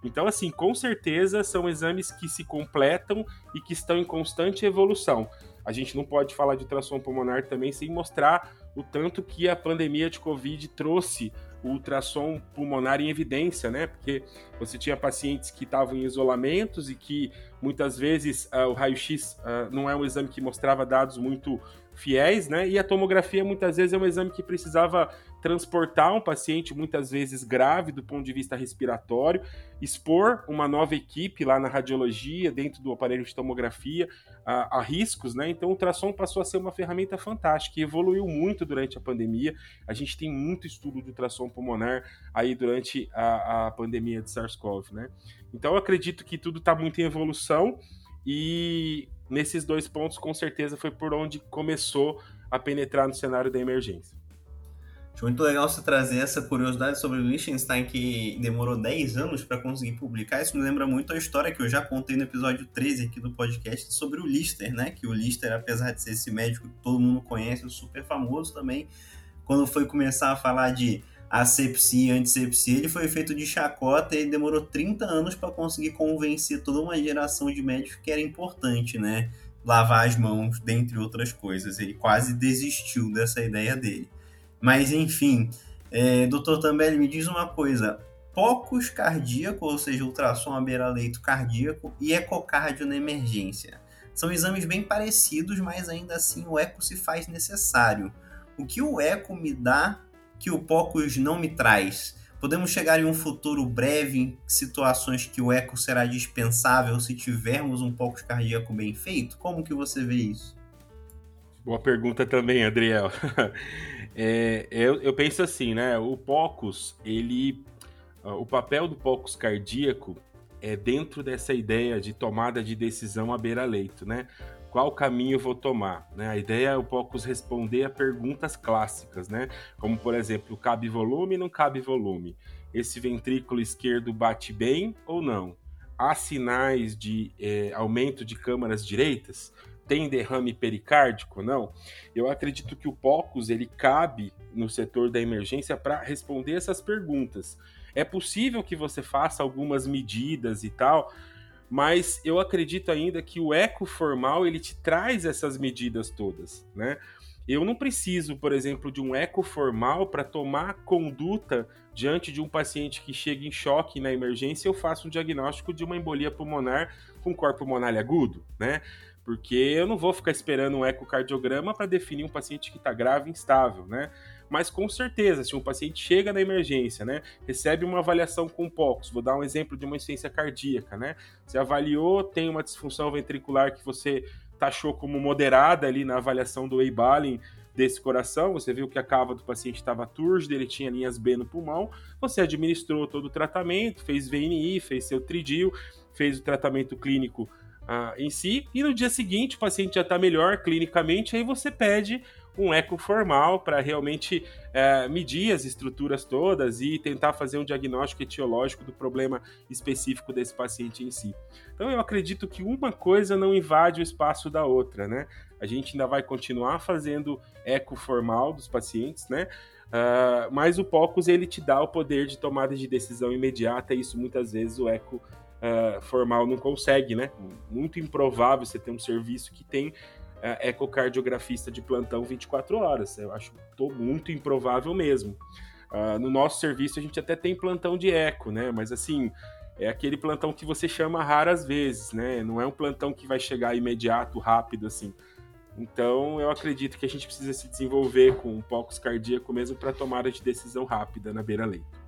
Então, 0.03 0.25
assim, 0.25 0.50
com 0.50 0.74
certeza 0.74 1.44
são 1.44 1.70
exames 1.70 2.12
que 2.12 2.27
se 2.27 2.44
completam 2.44 3.25
e 3.53 3.62
que 3.62 3.74
estão 3.74 3.98
em 3.98 4.03
constante 4.03 4.65
evolução. 4.65 5.30
A 5.63 5.72
gente 5.72 5.96
não 5.96 6.03
pode 6.03 6.34
falar 6.34 6.56
de 6.56 6.63
ultrassom 6.63 7.00
pulmonar 7.00 7.46
também 7.48 7.72
sem 7.72 7.89
mostrar 7.89 8.51
o 8.75 8.82
tanto 8.82 9.22
que 9.22 9.48
a 9.48 9.56
pandemia 9.56 10.10
de 10.10 10.20
Covid 10.20 10.68
trouxe 10.70 11.32
o 11.63 11.70
ultrassom 11.70 12.41
pulmonar 12.56 13.00
em 13.00 13.12
evidência, 13.12 13.70
né? 13.70 13.86
Porque 13.86 14.24
você 14.60 14.77
tinha 14.77 14.98
pacientes 14.98 15.51
que 15.51 15.63
estavam 15.63 15.96
em 15.96 16.03
isolamentos 16.03 16.89
e 16.89 16.96
que 16.96 17.32
muitas 17.62 17.98
vezes 17.98 18.46
uh, 18.46 18.70
o 18.70 18.74
raio-x 18.74 19.39
uh, 19.39 19.70
não 19.70 19.88
é 19.88 19.96
um 19.96 20.03
exame 20.03 20.27
que 20.27 20.41
mostrava 20.41 20.84
dados 20.84 21.18
muito 21.18 21.60
fiéis, 21.93 22.48
né? 22.48 22.67
E 22.67 22.79
a 22.79 22.83
tomografia 22.83 23.43
muitas 23.43 23.77
vezes 23.77 23.93
é 23.93 23.98
um 23.98 24.05
exame 24.05 24.31
que 24.31 24.41
precisava 24.41 25.10
transportar 25.41 26.13
um 26.13 26.21
paciente 26.21 26.74
muitas 26.74 27.10
vezes 27.10 27.43
grave 27.43 27.91
do 27.91 28.03
ponto 28.03 28.24
de 28.24 28.31
vista 28.31 28.55
respiratório, 28.55 29.41
expor 29.81 30.43
uma 30.48 30.67
nova 30.67 30.95
equipe 30.95 31.43
lá 31.43 31.60
na 31.60 31.67
radiologia, 31.67 32.51
dentro 32.51 32.81
do 32.81 32.91
aparelho 32.91 33.25
de 33.25 33.33
tomografia, 33.33 34.07
a, 34.45 34.77
a 34.77 34.81
riscos, 34.81 35.33
né? 35.33 35.50
Então 35.50 35.69
o 35.69 35.71
ultrassom 35.71 36.13
passou 36.13 36.41
a 36.41 36.45
ser 36.45 36.57
uma 36.57 36.71
ferramenta 36.71 37.17
fantástica 37.17 37.79
e 37.79 37.83
evoluiu 37.83 38.27
muito 38.27 38.65
durante 38.65 38.98
a 38.98 39.01
pandemia. 39.01 39.55
A 39.88 39.93
gente 39.93 40.17
tem 40.17 40.31
muito 40.31 40.67
estudo 40.67 41.01
de 41.01 41.10
ultrassom 41.10 41.50
pulmonar 41.50 42.03
aí 42.33 42.53
durante 42.53 43.10
a, 43.13 43.67
a 43.67 43.71
pandemia 43.71 44.21
de 44.21 44.29
SARS-CoV, 44.29 44.93
né? 44.93 45.10
Então 45.53 45.71
eu 45.74 45.77
acredito 45.77 46.24
que 46.24 46.38
tudo 46.38 46.60
está 46.60 46.75
muito 46.75 47.01
em 47.01 47.03
evolução 47.03 47.79
e 48.25 49.10
nesses 49.31 49.63
dois 49.63 49.88
pontos, 49.88 50.17
com 50.17 50.33
certeza, 50.33 50.77
foi 50.77 50.91
por 50.91 51.13
onde 51.13 51.39
começou 51.39 52.21
a 52.51 52.59
penetrar 52.59 53.07
no 53.07 53.13
cenário 53.13 53.50
da 53.50 53.57
emergência. 53.57 54.19
Muito 55.21 55.43
legal 55.43 55.69
você 55.69 55.83
trazer 55.83 56.17
essa 56.17 56.41
curiosidade 56.41 57.00
sobre 57.00 57.19
o 57.19 57.21
Liechtenstein, 57.21 57.85
que 57.85 58.39
demorou 58.41 58.75
10 58.75 59.17
anos 59.17 59.43
para 59.43 59.59
conseguir 59.59 59.91
publicar. 59.93 60.41
Isso 60.41 60.57
me 60.57 60.63
lembra 60.63 60.88
muito 60.88 61.13
a 61.13 61.17
história 61.17 61.51
que 61.51 61.61
eu 61.61 61.69
já 61.69 61.79
contei 61.79 62.17
no 62.17 62.23
episódio 62.23 62.65
13 62.65 63.05
aqui 63.05 63.19
do 63.19 63.29
podcast 63.29 63.93
sobre 63.93 64.19
o 64.19 64.25
Lister, 64.25 64.73
né? 64.73 64.89
Que 64.89 65.05
o 65.05 65.13
Lister, 65.13 65.53
apesar 65.53 65.91
de 65.91 66.01
ser 66.01 66.11
esse 66.11 66.31
médico 66.31 66.67
que 66.67 66.73
todo 66.81 67.00
mundo 67.00 67.21
conhece, 67.21 67.69
super 67.69 68.03
famoso 68.03 68.51
também, 68.51 68.88
quando 69.45 69.67
foi 69.67 69.85
começar 69.85 70.31
a 70.31 70.35
falar 70.35 70.71
de 70.71 71.03
asepsia 71.31 72.13
e 72.13 72.17
antisepsia, 72.17 72.77
ele 72.77 72.89
foi 72.89 73.07
feito 73.07 73.33
de 73.33 73.45
chacota 73.45 74.17
e 74.17 74.29
demorou 74.29 74.61
30 74.65 75.05
anos 75.05 75.33
para 75.33 75.50
conseguir 75.50 75.91
convencer 75.91 76.61
toda 76.61 76.81
uma 76.81 76.97
geração 76.97 77.50
de 77.50 77.61
médicos 77.61 77.97
que 78.03 78.11
era 78.11 78.19
importante, 78.19 79.00
né? 79.00 79.29
Lavar 79.63 80.05
as 80.05 80.17
mãos, 80.17 80.59
dentre 80.59 80.97
outras 80.97 81.31
coisas. 81.31 81.79
Ele 81.79 81.93
quase 81.93 82.33
desistiu 82.33 83.13
dessa 83.13 83.41
ideia 83.41 83.77
dele. 83.77 84.09
Mas, 84.59 84.91
enfim, 84.91 85.50
é, 85.89 86.27
doutor 86.27 86.59
Tambelli, 86.59 86.97
me 86.97 87.07
diz 87.07 87.27
uma 87.27 87.47
coisa. 87.47 88.00
Pocos 88.33 88.89
cardíaco, 88.89 89.65
ou 89.65 89.77
seja, 89.77 90.03
ultrassom 90.03 90.53
à 90.53 90.59
beira-leito 90.59 91.21
cardíaco 91.21 91.93
e 92.01 92.11
ecocardio 92.11 92.85
na 92.85 92.97
emergência. 92.97 93.79
São 94.13 94.29
exames 94.31 94.65
bem 94.65 94.83
parecidos, 94.83 95.59
mas 95.59 95.88
ainda 95.88 96.15
assim 96.15 96.45
o 96.45 96.59
eco 96.59 96.81
se 96.81 96.97
faz 96.97 97.27
necessário. 97.27 98.11
O 98.57 98.65
que 98.65 98.81
o 98.81 99.00
eco 99.00 99.33
me 99.33 99.53
dá 99.53 100.01
que 100.41 100.50
o 100.50 100.57
POCUS 100.57 101.17
não 101.17 101.39
me 101.39 101.50
traz? 101.50 102.19
Podemos 102.39 102.71
chegar 102.71 103.00
em 103.00 103.05
um 103.05 103.13
futuro 103.13 103.63
breve 103.63 104.19
em 104.19 104.38
situações 104.48 105.27
que 105.27 105.39
o 105.39 105.51
eco 105.51 105.77
será 105.77 106.07
dispensável 106.07 107.00
se 107.00 107.13
tivermos 107.13 107.79
um 107.81 107.91
POCUS 107.91 108.24
cardíaco 108.24 108.74
bem 108.74 108.95
feito? 108.95 109.38
Como 109.38 109.63
que 109.63 109.75
você 109.75 110.03
vê 110.03 110.15
isso? 110.15 110.57
Boa 111.63 111.77
pergunta 111.77 112.25
também, 112.25 112.65
Adriel. 112.65 113.12
é, 114.15 114.67
eu, 114.71 115.00
eu, 115.03 115.13
penso 115.13 115.43
assim, 115.43 115.75
né? 115.75 116.00
O 116.00 116.17
POCUS, 116.17 116.95
ele... 117.05 117.63
O 118.24 118.45
papel 118.45 118.88
do 118.88 118.95
POCUS 118.95 119.36
cardíaco 119.36 120.17
é 120.60 120.75
dentro 120.75 121.21
dessa 121.21 121.53
ideia 121.53 122.01
de 122.01 122.13
tomada 122.13 122.63
de 122.63 122.75
decisão 122.75 123.31
à 123.31 123.38
beira-leito, 123.38 124.07
né? 124.07 124.27
Qual 124.72 124.90
caminho 124.94 125.38
vou 125.38 125.54
tomar. 125.54 126.10
Né? 126.16 126.28
A 126.30 126.38
ideia 126.38 126.70
é 126.70 126.78
o 126.78 126.84
POCUS 126.84 127.25
responder 127.25 127.84
a 127.84 127.90
perguntas 127.90 128.56
clássicas, 128.56 129.28
né? 129.28 129.50
como 129.78 129.98
por 129.98 130.16
exemplo, 130.16 130.56
cabe 130.56 130.88
volume 130.88 131.38
não 131.38 131.50
cabe 131.50 131.82
volume? 131.82 132.38
Esse 132.74 133.00
ventrículo 133.01 133.60
esquerdo 133.60 134.13
bate 134.13 134.54
bem 134.54 134.96
ou 135.06 135.22
não? 135.22 135.58
Há 135.98 136.16
sinais 136.16 136.98
de 136.98 137.32
é, 137.38 137.74
aumento 137.74 138.24
de 138.24 138.34
câmaras 138.34 138.88
direitas? 138.88 139.54
Tem 139.86 140.08
derrame 140.08 140.54
pericárdico 140.54 141.44
não? 141.44 141.74
Eu 142.16 142.32
acredito 142.32 142.78
que 142.78 142.88
o 142.88 142.94
POCUS 142.94 143.50
ele 143.50 143.66
cabe 143.66 144.32
no 144.54 144.70
setor 144.70 145.12
da 145.12 145.20
emergência 145.20 145.75
para 145.75 146.01
responder 146.01 146.54
essas 146.54 146.80
perguntas. 146.80 147.58
É 147.94 148.06
possível 148.06 148.63
que 148.63 148.78
você 148.78 149.01
faça 149.01 149.44
algumas 149.44 149.86
medidas 149.86 150.63
e 150.63 150.70
tal, 150.70 151.12
mas 151.72 152.20
eu 152.25 152.38
acredito 152.38 152.92
ainda 152.92 153.22
que 153.22 153.40
o 153.40 153.54
eco 153.54 153.86
formal 153.86 154.46
ele 154.46 154.60
te 154.60 154.75
traz 154.75 155.24
essas 155.24 155.58
medidas 155.58 156.10
todas, 156.10 156.68
né? 156.75 156.98
Eu 157.48 157.63
não 157.63 157.74
preciso, 157.74 158.36
por 158.36 158.51
exemplo, 158.51 158.92
de 158.92 159.00
um 159.00 159.16
eco 159.16 159.42
formal 159.42 160.08
para 160.08 160.22
tomar 160.24 160.74
conduta 160.84 161.66
diante 161.94 162.30
de 162.30 162.42
um 162.42 162.48
paciente 162.48 163.01
que 163.01 163.13
chega 163.13 163.48
em 163.48 163.51
choque 163.51 164.01
na 164.01 164.12
emergência. 164.12 164.68
Eu 164.68 164.74
faço 164.74 165.08
um 165.08 165.10
diagnóstico 165.10 165.74
de 165.74 165.84
uma 165.86 165.96
embolia 165.96 166.30
pulmonar 166.30 166.94
com 167.22 167.34
corpo 167.34 167.60
pulmonar 167.60 167.96
agudo, 167.96 168.46
né? 168.60 168.82
Porque 169.24 169.56
eu 169.56 169.88
não 169.88 169.98
vou 169.98 170.12
ficar 170.12 170.32
esperando 170.32 170.78
um 170.78 170.86
ecocardiograma 170.86 171.74
para 171.74 171.86
definir 171.86 172.25
um 172.25 172.30
paciente 172.30 172.70
que 172.70 172.78
está 172.78 172.92
grave 172.92 173.30
e 173.30 173.32
instável, 173.32 173.86
né? 173.88 174.12
Mas 174.51 174.70
com 174.70 174.89
certeza, 174.89 175.46
se 175.46 175.55
um 175.55 175.62
paciente 175.62 176.03
chega 176.03 176.34
na 176.34 176.41
emergência, 176.41 177.05
né, 177.05 177.22
recebe 177.48 177.86
uma 177.86 178.00
avaliação 178.00 178.50
com 178.50 178.70
POCUS, 178.70 179.10
vou 179.10 179.22
dar 179.22 179.38
um 179.38 179.43
exemplo 179.43 179.77
de 179.77 179.86
uma 179.86 179.96
insuficiência 179.96 180.29
cardíaca, 180.29 180.98
né, 180.98 181.15
você 181.48 181.58
avaliou, 181.58 182.22
tem 182.22 182.50
uma 182.50 182.62
disfunção 182.62 183.10
ventricular 183.10 183.74
que 183.74 183.84
você 183.86 184.25
taxou 184.60 184.93
como 184.93 185.17
moderada 185.22 185.88
ali 185.88 186.03
na 186.03 186.17
avaliação 186.17 186.67
do 186.67 186.81
Eibalin 186.81 187.39
desse 187.74 188.01
coração, 188.01 188.51
você 188.51 188.74
viu 188.74 188.89
que 188.89 189.00
a 189.00 189.03
cava 189.03 189.34
do 189.34 189.41
paciente 189.41 189.77
estava 189.77 190.05
túrgida, 190.05 190.53
ele 190.53 190.67
tinha 190.67 190.89
linhas 190.89 191.17
B 191.17 191.38
no 191.38 191.46
pulmão, 191.46 191.89
você 192.20 192.41
administrou 192.41 193.08
todo 193.08 193.25
o 193.25 193.29
tratamento, 193.29 194.03
fez 194.03 194.27
VNI, 194.27 194.81
fez 194.81 195.05
seu 195.05 195.22
tridil, 195.22 195.72
fez 196.12 196.39
o 196.39 196.43
tratamento 196.43 196.98
clínico 196.98 197.50
uh, 197.83 198.13
em 198.17 198.29
si, 198.29 198.67
e 198.73 198.83
no 198.83 198.93
dia 198.93 199.09
seguinte 199.09 199.55
o 199.55 199.59
paciente 199.59 199.95
já 199.95 200.01
está 200.01 200.17
melhor 200.17 200.57
clinicamente, 200.63 201.35
aí 201.35 201.43
você 201.43 201.69
pede 201.69 202.23
um 202.57 202.73
eco 202.73 202.97
formal 202.97 203.61
para 203.61 203.79
realmente 203.79 204.43
é, 204.73 205.07
medir 205.07 205.53
as 205.53 205.63
estruturas 205.63 206.25
todas 206.25 206.81
e 206.81 207.00
tentar 207.00 207.33
fazer 207.33 207.57
um 207.57 207.63
diagnóstico 207.63 208.23
etiológico 208.23 208.83
do 208.83 208.91
problema 208.91 209.41
específico 209.69 210.33
desse 210.33 210.53
paciente 210.53 211.03
em 211.03 211.11
si. 211.11 211.33
Então 211.73 211.89
eu 211.89 212.00
acredito 212.00 212.47
que 212.47 212.61
uma 212.61 212.91
coisa 212.91 213.38
não 213.38 213.55
invade 213.55 214.01
o 214.01 214.03
espaço 214.03 214.50
da 214.50 214.65
outra, 214.65 215.07
né? 215.07 215.27
A 215.59 215.65
gente 215.65 215.93
ainda 215.93 216.07
vai 216.07 216.21
continuar 216.21 216.79
fazendo 216.79 217.39
eco 217.63 217.95
formal 217.95 218.51
dos 218.53 218.67
pacientes, 218.67 219.27
né? 219.29 219.47
Uh, 219.88 220.51
mas 220.51 220.79
o 220.79 220.85
POCUS 220.85 221.27
ele 221.27 221.45
te 221.45 221.59
dá 221.59 221.81
o 221.81 221.88
poder 221.88 222.25
de 222.25 222.38
tomada 222.38 222.75
de 222.75 222.88
decisão 222.88 223.31
imediata, 223.31 223.93
e 223.93 224.00
isso 224.00 224.17
muitas 224.17 224.53
vezes 224.53 224.79
o 224.79 224.88
eco 224.88 225.21
uh, 225.62 226.01
formal 226.01 226.46
não 226.46 226.58
consegue, 226.58 227.15
né? 227.15 227.32
Muito 227.70 228.00
improvável 228.00 228.65
você 228.65 228.80
ter 228.80 228.91
um 228.91 229.00
serviço 229.00 229.53
que 229.53 229.63
tem 229.63 229.94
é, 230.41 230.70
ecocardiografista 230.70 231.72
de 231.72 231.82
plantão 231.82 232.24
24 232.24 232.77
horas. 232.77 233.18
Eu 233.18 233.32
acho 233.32 233.53
tô 233.77 233.89
muito 233.89 234.32
improvável 234.32 234.94
mesmo. 234.94 235.38
Uh, 235.91 236.18
no 236.20 236.30
nosso 236.30 236.60
serviço 236.60 237.00
a 237.00 237.01
gente 237.01 237.20
até 237.20 237.36
tem 237.36 237.56
plantão 237.56 237.98
de 237.98 238.10
eco, 238.10 238.50
né? 238.51 238.72
Mas 238.72 238.91
assim, 238.91 239.32
é 239.77 239.88
aquele 239.88 240.18
plantão 240.18 240.51
que 240.53 240.65
você 240.65 240.88
chama 240.88 241.24
raras 241.24 241.65
vezes, 241.65 242.12
né? 242.13 242.44
Não 242.44 242.60
é 242.62 242.65
um 242.65 242.72
plantão 242.72 243.13
que 243.13 243.27
vai 243.27 243.39
chegar 243.39 243.75
imediato, 243.75 244.39
rápido, 244.39 244.88
assim. 244.88 245.13
Então, 245.77 246.39
eu 246.39 246.50
acredito 246.50 246.98
que 246.98 247.06
a 247.06 247.10
gente 247.10 247.25
precisa 247.25 247.53
se 247.53 247.68
desenvolver 247.68 248.36
com 248.36 248.53
um 248.56 248.62
POCUS 248.62 249.00
cardíaco 249.00 249.53
mesmo 249.53 249.77
para 249.77 249.94
tomada 249.94 250.30
de 250.30 250.41
decisão 250.41 250.84
rápida 250.84 251.34
na 251.34 251.41
beira-leito. 251.41 252.00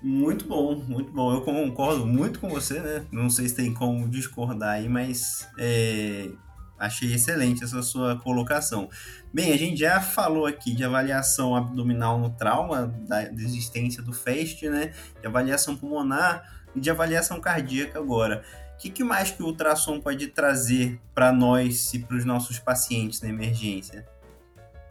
Muito 0.00 0.46
bom, 0.46 0.76
muito 0.76 1.12
bom. 1.12 1.32
Eu 1.32 1.40
concordo 1.42 2.06
muito 2.06 2.38
com 2.38 2.48
você, 2.48 2.80
né? 2.80 3.04
Não 3.10 3.28
sei 3.28 3.48
se 3.48 3.56
tem 3.56 3.74
como 3.74 4.08
discordar 4.08 4.74
aí, 4.74 4.88
mas 4.88 5.48
é, 5.58 6.30
achei 6.78 7.12
excelente 7.12 7.64
essa 7.64 7.82
sua 7.82 8.16
colocação. 8.16 8.88
Bem, 9.32 9.52
a 9.52 9.56
gente 9.56 9.80
já 9.80 10.00
falou 10.00 10.46
aqui 10.46 10.72
de 10.72 10.84
avaliação 10.84 11.56
abdominal 11.56 12.18
no 12.18 12.30
trauma, 12.30 12.94
da, 13.08 13.24
existência 13.24 14.00
do 14.00 14.12
FEST, 14.12 14.68
né? 14.68 14.92
De 15.20 15.26
avaliação 15.26 15.76
pulmonar 15.76 16.62
e 16.76 16.80
de 16.80 16.90
avaliação 16.90 17.40
cardíaca 17.40 17.98
agora. 17.98 18.44
O 18.74 18.78
que, 18.78 18.90
que 18.90 19.02
mais 19.02 19.32
que 19.32 19.42
o 19.42 19.46
ultrassom 19.46 20.00
pode 20.00 20.28
trazer 20.28 21.00
para 21.12 21.32
nós 21.32 21.92
e 21.92 21.98
para 21.98 22.16
os 22.16 22.24
nossos 22.24 22.60
pacientes 22.60 23.20
na 23.20 23.28
emergência? 23.28 24.06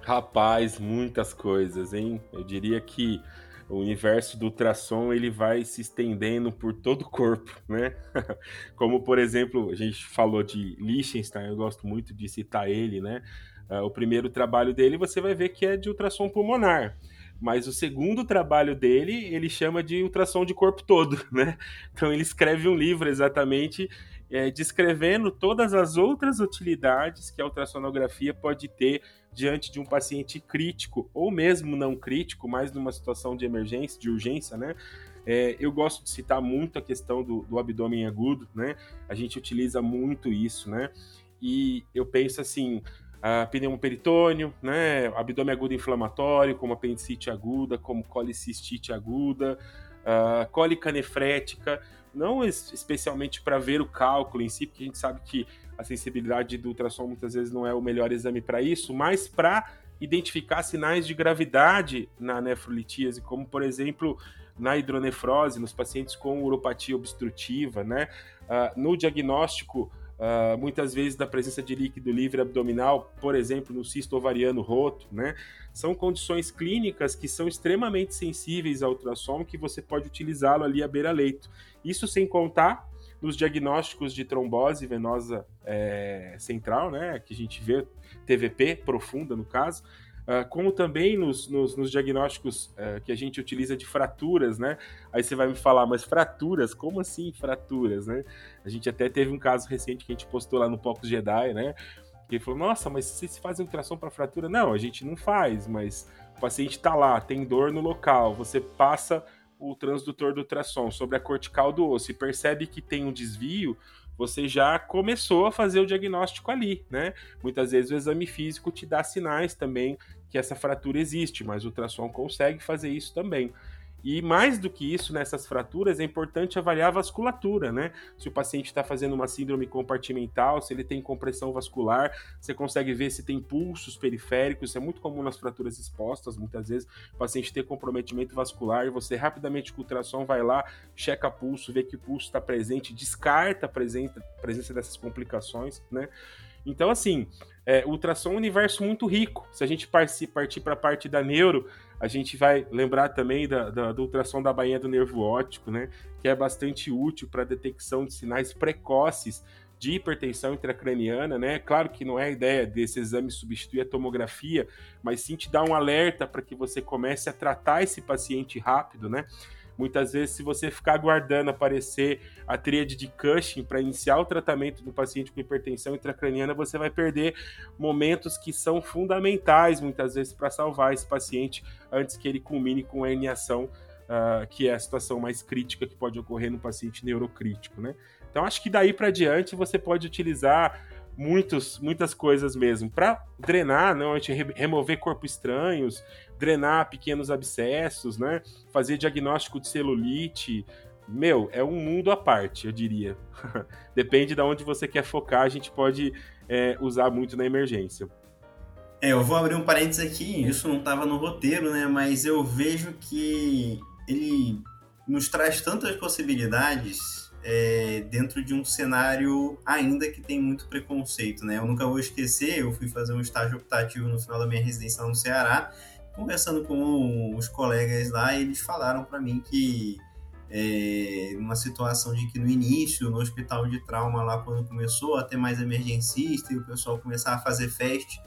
Rapaz, 0.01 0.77
muitas 0.77 1.33
coisas, 1.33 1.93
hein? 1.93 2.21
Eu 2.33 2.43
diria 2.43 2.81
que 2.81 3.21
o 3.69 3.77
universo 3.77 4.37
do 4.37 4.45
ultrassom 4.45 5.13
ele 5.13 5.29
vai 5.29 5.63
se 5.65 5.81
estendendo 5.81 6.51
por 6.51 6.73
todo 6.73 7.01
o 7.01 7.09
corpo, 7.09 7.51
né? 7.67 7.95
Como, 8.75 9.03
por 9.03 9.19
exemplo, 9.19 9.69
a 9.69 9.75
gente 9.75 10.05
falou 10.05 10.41
de 10.41 10.75
Liechtenstein, 10.79 11.47
eu 11.47 11.55
gosto 11.55 11.85
muito 11.85 12.13
de 12.13 12.29
citar 12.29 12.69
ele, 12.69 13.01
né? 13.01 13.21
Uh, 13.69 13.83
o 13.83 13.91
primeiro 13.91 14.29
trabalho 14.29 14.73
dele 14.73 14.97
você 14.97 15.19
vai 15.19 15.35
ver 15.35 15.49
que 15.49 15.65
é 15.65 15.75
de 15.75 15.89
ultrassom 15.89 16.29
pulmonar. 16.29 16.97
Mas 17.39 17.67
o 17.67 17.73
segundo 17.73 18.23
trabalho 18.23 18.75
dele, 18.75 19.25
ele 19.25 19.49
chama 19.49 19.83
de 19.83 20.01
ultrassom 20.01 20.43
de 20.45 20.53
corpo 20.53 20.81
todo, 20.83 21.23
né? 21.31 21.57
Então 21.93 22.11
ele 22.11 22.21
escreve 22.21 22.67
um 22.67 22.75
livro 22.75 23.09
exatamente 23.09 23.89
é, 24.29 24.49
descrevendo 24.49 25.31
todas 25.31 25.73
as 25.73 25.97
outras 25.97 26.39
utilidades 26.39 27.31
que 27.31 27.41
a 27.41 27.45
ultrassonografia 27.45 28.33
pode 28.33 28.67
ter 28.67 29.01
diante 29.37 29.71
de 29.71 29.79
um 29.79 29.85
paciente 29.85 30.39
crítico, 30.39 31.07
ou 31.13 31.29
mesmo 31.29 31.75
não 31.75 31.95
crítico, 31.95 32.47
mas 32.49 32.71
numa 32.71 32.91
situação 32.91 33.37
de 33.37 33.45
emergência, 33.45 34.01
de 34.01 34.09
urgência, 34.09 34.57
né? 34.57 34.75
É, 35.27 35.55
eu 35.59 35.71
gosto 35.71 36.03
de 36.03 36.09
citar 36.09 36.41
muito 36.41 36.79
a 36.79 36.81
questão 36.81 37.21
do, 37.21 37.43
do 37.43 37.59
abdômen 37.59 38.07
agudo, 38.07 38.47
né? 38.55 38.75
A 39.07 39.13
gente 39.13 39.37
utiliza 39.37 39.79
muito 39.79 40.29
isso, 40.29 40.71
né? 40.71 40.89
E 41.39 41.83
eu 41.93 42.03
penso 42.03 42.41
assim, 42.41 42.81
a 43.21 43.45
pneumoperitônio, 43.45 44.51
né? 44.59 45.07
Abdômen 45.15 45.53
agudo 45.53 45.75
inflamatório, 45.75 46.55
como 46.55 46.73
apendicite 46.73 47.29
aguda, 47.29 47.77
como 47.77 48.03
colicistite 48.03 48.91
aguda, 48.91 49.59
a 50.03 50.47
cólica 50.47 50.91
nefrética, 50.91 51.79
não 52.11 52.43
especialmente 52.43 53.39
para 53.43 53.59
ver 53.59 53.81
o 53.81 53.87
cálculo 53.87 54.41
em 54.41 54.49
si, 54.49 54.65
porque 54.65 54.81
a 54.81 54.87
gente 54.87 54.97
sabe 54.97 55.21
que 55.23 55.45
a 55.77 55.83
sensibilidade 55.83 56.57
do 56.57 56.69
ultrassom 56.69 57.07
muitas 57.07 57.33
vezes 57.33 57.53
não 57.53 57.65
é 57.65 57.73
o 57.73 57.81
melhor 57.81 58.11
exame 58.11 58.41
para 58.41 58.61
isso, 58.61 58.93
mas 58.93 59.27
para 59.27 59.71
identificar 59.99 60.63
sinais 60.63 61.07
de 61.07 61.13
gravidade 61.13 62.09
na 62.19 62.39
nefrolitíase, 62.39 63.21
como 63.21 63.45
por 63.45 63.63
exemplo 63.63 64.17
na 64.57 64.77
hidronefrose, 64.77 65.59
nos 65.59 65.71
pacientes 65.71 66.15
com 66.15 66.43
uropatia 66.43 66.95
obstrutiva, 66.95 67.83
né? 67.83 68.09
Uh, 68.43 68.79
no 68.79 68.97
diagnóstico, 68.97 69.91
uh, 70.17 70.57
muitas 70.57 70.93
vezes 70.93 71.15
da 71.15 71.27
presença 71.27 71.61
de 71.61 71.75
líquido 71.75 72.11
livre 72.11 72.41
abdominal, 72.41 73.13
por 73.21 73.35
exemplo, 73.35 73.75
no 73.75 73.85
cisto 73.85 74.15
ovariano 74.15 74.61
roto, 74.61 75.07
né? 75.11 75.35
São 75.73 75.93
condições 75.93 76.49
clínicas 76.49 77.15
que 77.15 77.27
são 77.27 77.47
extremamente 77.47 78.15
sensíveis 78.15 78.81
ao 78.81 78.91
ultrassom 78.91 79.45
que 79.45 79.57
você 79.57 79.81
pode 79.81 80.07
utilizá-lo 80.07 80.63
ali 80.63 80.81
à 80.81 80.87
beira-leito. 80.87 81.49
Isso 81.85 82.07
sem 82.07 82.25
contar 82.25 82.89
nos 83.21 83.35
diagnósticos 83.35 84.13
de 84.13 84.23
trombose 84.23 84.85
venosa 84.85 85.45
é, 85.65 86.35
central, 86.37 86.91
né, 86.91 87.19
que 87.19 87.33
a 87.33 87.37
gente 87.37 87.63
vê 87.63 87.85
TVP 88.25 88.75
profunda 88.85 89.35
no 89.35 89.45
caso, 89.45 89.83
uh, 90.27 90.47
como 90.49 90.71
também 90.71 91.17
nos, 91.17 91.47
nos, 91.47 91.75
nos 91.75 91.89
diagnósticos 91.89 92.67
uh, 92.73 93.01
que 93.03 93.11
a 93.11 93.15
gente 93.15 93.39
utiliza 93.39 93.75
de 93.75 93.85
fraturas, 93.85 94.59
né? 94.59 94.77
Aí 95.11 95.23
você 95.23 95.33
vai 95.33 95.47
me 95.47 95.55
falar, 95.55 95.85
mas 95.85 96.03
fraturas? 96.03 96.73
Como 96.73 96.99
assim 96.99 97.31
fraturas, 97.31 98.07
né? 98.07 98.23
A 98.65 98.69
gente 98.69 98.89
até 98.89 99.07
teve 99.07 99.31
um 99.31 99.39
caso 99.39 99.67
recente 99.67 100.05
que 100.05 100.11
a 100.11 100.15
gente 100.15 100.27
postou 100.27 100.59
lá 100.59 100.69
no 100.69 100.77
Pocos 100.77 101.07
Jedi, 101.07 101.53
né? 101.53 101.73
Que 102.27 102.35
ele 102.35 102.43
falou, 102.43 102.59
nossa, 102.59 102.89
mas 102.89 103.05
vocês 103.05 103.37
fazem 103.37 103.65
ultrassom 103.65 103.97
para 103.97 104.11
fratura? 104.11 104.49
Não, 104.49 104.73
a 104.73 104.77
gente 104.77 105.05
não 105.05 105.15
faz, 105.15 105.65
mas 105.65 106.11
o 106.37 106.41
paciente 106.41 106.71
está 106.71 106.93
lá, 106.93 107.21
tem 107.21 107.45
dor 107.45 107.71
no 107.71 107.79
local, 107.79 108.35
você 108.35 108.59
passa 108.59 109.23
o 109.59 109.75
transdutor 109.75 110.33
do 110.33 110.41
ultrassom 110.41 110.91
sobre 110.91 111.17
a 111.17 111.19
cortical 111.19 111.71
do 111.73 111.87
osso 111.87 112.11
e 112.11 112.13
percebe 112.13 112.67
que 112.67 112.81
tem 112.81 113.03
um 113.03 113.11
desvio, 113.11 113.77
você 114.17 114.47
já 114.47 114.79
começou 114.79 115.45
a 115.45 115.51
fazer 115.51 115.79
o 115.79 115.85
diagnóstico 115.85 116.49
ali, 116.49 116.83
né? 116.89 117.13
Muitas 117.41 117.71
vezes 117.71 117.91
o 117.91 117.95
exame 117.95 118.25
físico 118.25 118.71
te 118.71 118.85
dá 118.85 119.03
sinais 119.03 119.53
também 119.53 119.97
que 120.29 120.37
essa 120.37 120.55
fratura 120.55 120.99
existe, 120.99 121.43
mas 121.43 121.63
o 121.63 121.67
ultrassom 121.67 122.09
consegue 122.09 122.61
fazer 122.61 122.89
isso 122.89 123.13
também. 123.13 123.53
E 124.09 124.21
mais 124.21 124.57
do 124.57 124.69
que 124.69 124.93
isso, 124.93 125.11
nessas 125.11 125.45
fraturas, 125.45 125.99
é 125.99 126.03
importante 126.05 126.57
avaliar 126.57 126.87
a 126.87 126.91
vasculatura, 126.91 127.73
né? 127.73 127.91
Se 128.17 128.29
o 128.29 128.31
paciente 128.31 128.67
está 128.67 128.81
fazendo 128.81 129.11
uma 129.11 129.27
síndrome 129.27 129.67
compartimental, 129.67 130.61
se 130.61 130.73
ele 130.73 130.85
tem 130.85 131.01
compressão 131.01 131.51
vascular, 131.51 132.15
você 132.39 132.53
consegue 132.53 132.93
ver 132.93 133.09
se 133.09 133.21
tem 133.21 133.41
pulsos 133.41 133.97
periféricos, 133.97 134.69
isso 134.69 134.77
é 134.77 134.79
muito 134.79 135.01
comum 135.01 135.21
nas 135.21 135.37
fraturas 135.37 135.77
expostas, 135.77 136.37
muitas 136.37 136.69
vezes 136.69 136.87
o 137.15 137.17
paciente 137.17 137.51
tem 137.51 137.61
comprometimento 137.61 138.33
vascular 138.33 138.85
e 138.85 138.89
você 138.89 139.17
rapidamente 139.17 139.73
com 139.73 139.81
o 139.81 139.83
ultrassom 139.83 140.23
vai 140.23 140.41
lá, 140.41 140.63
checa 140.95 141.29
pulso, 141.29 141.73
vê 141.73 141.83
que 141.83 141.97
o 141.97 141.99
pulso 141.99 142.27
está 142.27 142.39
presente, 142.39 142.93
descarta 142.93 143.65
a 143.65 143.69
presença 143.69 144.73
dessas 144.73 144.95
complicações, 144.95 145.83
né? 145.91 146.07
Então, 146.65 146.89
assim, 146.89 147.27
é, 147.67 147.85
ultrassom 147.85 148.29
é 148.29 148.33
um 148.33 148.37
universo 148.37 148.81
muito 148.81 149.05
rico. 149.05 149.45
Se 149.51 149.61
a 149.61 149.67
gente 149.67 149.85
partir 149.89 150.27
para 150.61 150.71
a 150.71 150.75
parte 150.77 151.09
da 151.09 151.21
neuro, 151.21 151.67
a 151.99 152.07
gente 152.07 152.37
vai 152.37 152.65
lembrar 152.71 153.09
também 153.09 153.45
da, 153.45 153.69
da, 153.69 153.91
do 153.91 154.03
ultrassom 154.03 154.41
da 154.41 154.53
bainha 154.53 154.79
do 154.79 154.87
nervo 154.87 155.19
óptico, 155.19 155.69
né? 155.69 155.89
Que 156.21 156.29
é 156.29 156.35
bastante 156.35 156.89
útil 156.89 157.27
para 157.29 157.43
detecção 157.43 158.05
de 158.05 158.13
sinais 158.13 158.53
precoces 158.53 159.43
de 159.77 159.91
hipertensão 159.91 160.53
intracraniana, 160.53 161.37
né? 161.37 161.59
Claro 161.59 161.89
que 161.89 162.05
não 162.05 162.17
é 162.17 162.23
a 162.23 162.29
ideia 162.29 162.65
desse 162.65 163.01
exame 163.01 163.29
substituir 163.29 163.81
a 163.81 163.85
tomografia, 163.85 164.65
mas 165.03 165.19
sim 165.19 165.35
te 165.35 165.51
dar 165.51 165.65
um 165.65 165.75
alerta 165.75 166.25
para 166.25 166.41
que 166.41 166.55
você 166.55 166.81
comece 166.81 167.29
a 167.29 167.33
tratar 167.33 167.83
esse 167.83 168.01
paciente 168.01 168.59
rápido, 168.59 169.09
né? 169.09 169.25
Muitas 169.77 170.13
vezes, 170.13 170.35
se 170.35 170.43
você 170.43 170.71
ficar 170.71 170.93
aguardando 170.93 171.51
aparecer 171.51 172.21
a 172.47 172.57
tríade 172.57 172.95
de 172.95 173.07
Cushing 173.07 173.63
para 173.63 173.79
iniciar 173.79 174.17
o 174.17 174.25
tratamento 174.25 174.83
do 174.83 174.91
paciente 174.91 175.31
com 175.31 175.39
hipertensão 175.39 175.93
intracraniana, 175.93 176.53
você 176.53 176.77
vai 176.77 176.89
perder 176.89 177.35
momentos 177.77 178.37
que 178.37 178.51
são 178.51 178.81
fundamentais, 178.81 179.79
muitas 179.79 180.15
vezes, 180.15 180.33
para 180.33 180.49
salvar 180.49 180.93
esse 180.93 181.05
paciente 181.05 181.63
antes 181.91 182.17
que 182.17 182.27
ele 182.27 182.39
culmine 182.39 182.83
com 182.83 183.03
a 183.03 183.11
herniação, 183.11 183.65
uh, 183.65 184.47
que 184.49 184.67
é 184.67 184.73
a 184.73 184.79
situação 184.79 185.19
mais 185.19 185.43
crítica 185.43 185.85
que 185.85 185.95
pode 185.95 186.17
ocorrer 186.17 186.51
no 186.51 186.57
paciente 186.57 187.05
neurocrítico, 187.05 187.79
né? 187.79 187.93
Então, 188.31 188.45
acho 188.45 188.61
que 188.61 188.69
daí 188.69 188.93
para 188.93 189.09
diante 189.09 189.55
você 189.55 189.79
pode 189.79 190.05
utilizar 190.05 190.85
muitos, 191.17 191.79
muitas 191.79 192.13
coisas 192.13 192.55
mesmo. 192.55 192.89
Para 192.89 193.23
drenar, 193.39 193.95
não, 193.95 194.13
gente 194.15 194.31
remover 194.55 194.99
corpos 194.99 195.31
estranhos, 195.31 196.03
drenar 196.39 196.89
pequenos 196.89 197.31
abscessos, 197.31 198.17
né? 198.17 198.41
Fazer 198.71 198.97
diagnóstico 198.97 199.59
de 199.59 199.67
celulite. 199.67 200.65
Meu, 201.07 201.49
é 201.51 201.63
um 201.63 201.71
mundo 201.71 202.11
à 202.11 202.17
parte, 202.17 202.67
eu 202.67 202.71
diria. 202.71 203.17
Depende 203.95 204.35
de 204.35 204.41
onde 204.41 204.63
você 204.63 204.87
quer 204.87 205.03
focar, 205.03 205.41
a 205.41 205.49
gente 205.49 205.71
pode 205.71 206.13
é, 206.49 206.77
usar 206.81 207.09
muito 207.09 207.37
na 207.37 207.45
emergência. 207.45 208.09
É, 209.01 209.11
eu 209.11 209.23
vou 209.23 209.37
abrir 209.37 209.55
um 209.55 209.61
parênteses 209.61 210.11
aqui, 210.11 210.43
isso 210.47 210.67
não 210.67 210.79
estava 210.79 211.05
no 211.05 211.17
roteiro, 211.17 211.71
né? 211.71 211.85
Mas 211.85 212.25
eu 212.25 212.43
vejo 212.43 212.93
que 212.99 213.79
ele 214.07 214.59
nos 215.07 215.29
traz 215.29 215.61
tantas 215.61 215.95
possibilidades 215.95 217.27
é, 217.43 218.01
dentro 218.09 218.43
de 218.43 218.53
um 218.53 218.65
cenário 218.65 219.57
ainda 219.65 220.09
que 220.11 220.19
tem 220.19 220.41
muito 220.41 220.67
preconceito, 220.67 221.45
né? 221.45 221.57
Eu 221.57 221.65
nunca 221.65 221.85
vou 221.85 221.99
esquecer, 221.99 222.59
eu 222.59 222.73
fui 222.73 222.89
fazer 222.89 223.13
um 223.13 223.21
estágio 223.21 223.57
optativo 223.57 224.07
no 224.07 224.19
final 224.19 224.39
da 224.39 224.47
minha 224.47 224.61
residência 224.61 225.03
no 225.03 225.15
Ceará, 225.15 225.71
conversando 226.17 226.63
com 226.63 227.35
os 227.35 227.47
colegas 227.47 228.09
lá, 228.09 228.35
eles 228.35 228.59
falaram 228.59 229.05
para 229.05 229.21
mim 229.21 229.39
que 229.39 229.97
é, 230.49 231.35
uma 231.37 231.55
situação 231.55 232.13
de 232.13 232.25
que 232.31 232.39
no 232.39 232.49
início, 232.49 233.11
no 233.11 233.17
hospital 233.17 233.67
de 233.67 233.79
trauma 233.85 234.23
lá, 234.23 234.39
quando 234.39 234.67
começou 234.67 235.15
a 235.15 235.23
ter 235.23 235.37
mais 235.37 235.61
emergencista 235.61 236.51
e 236.51 236.57
o 236.57 236.65
pessoal 236.65 236.97
começar 236.97 237.35
a 237.35 237.39
fazer 237.39 237.69
fest, 237.69 238.17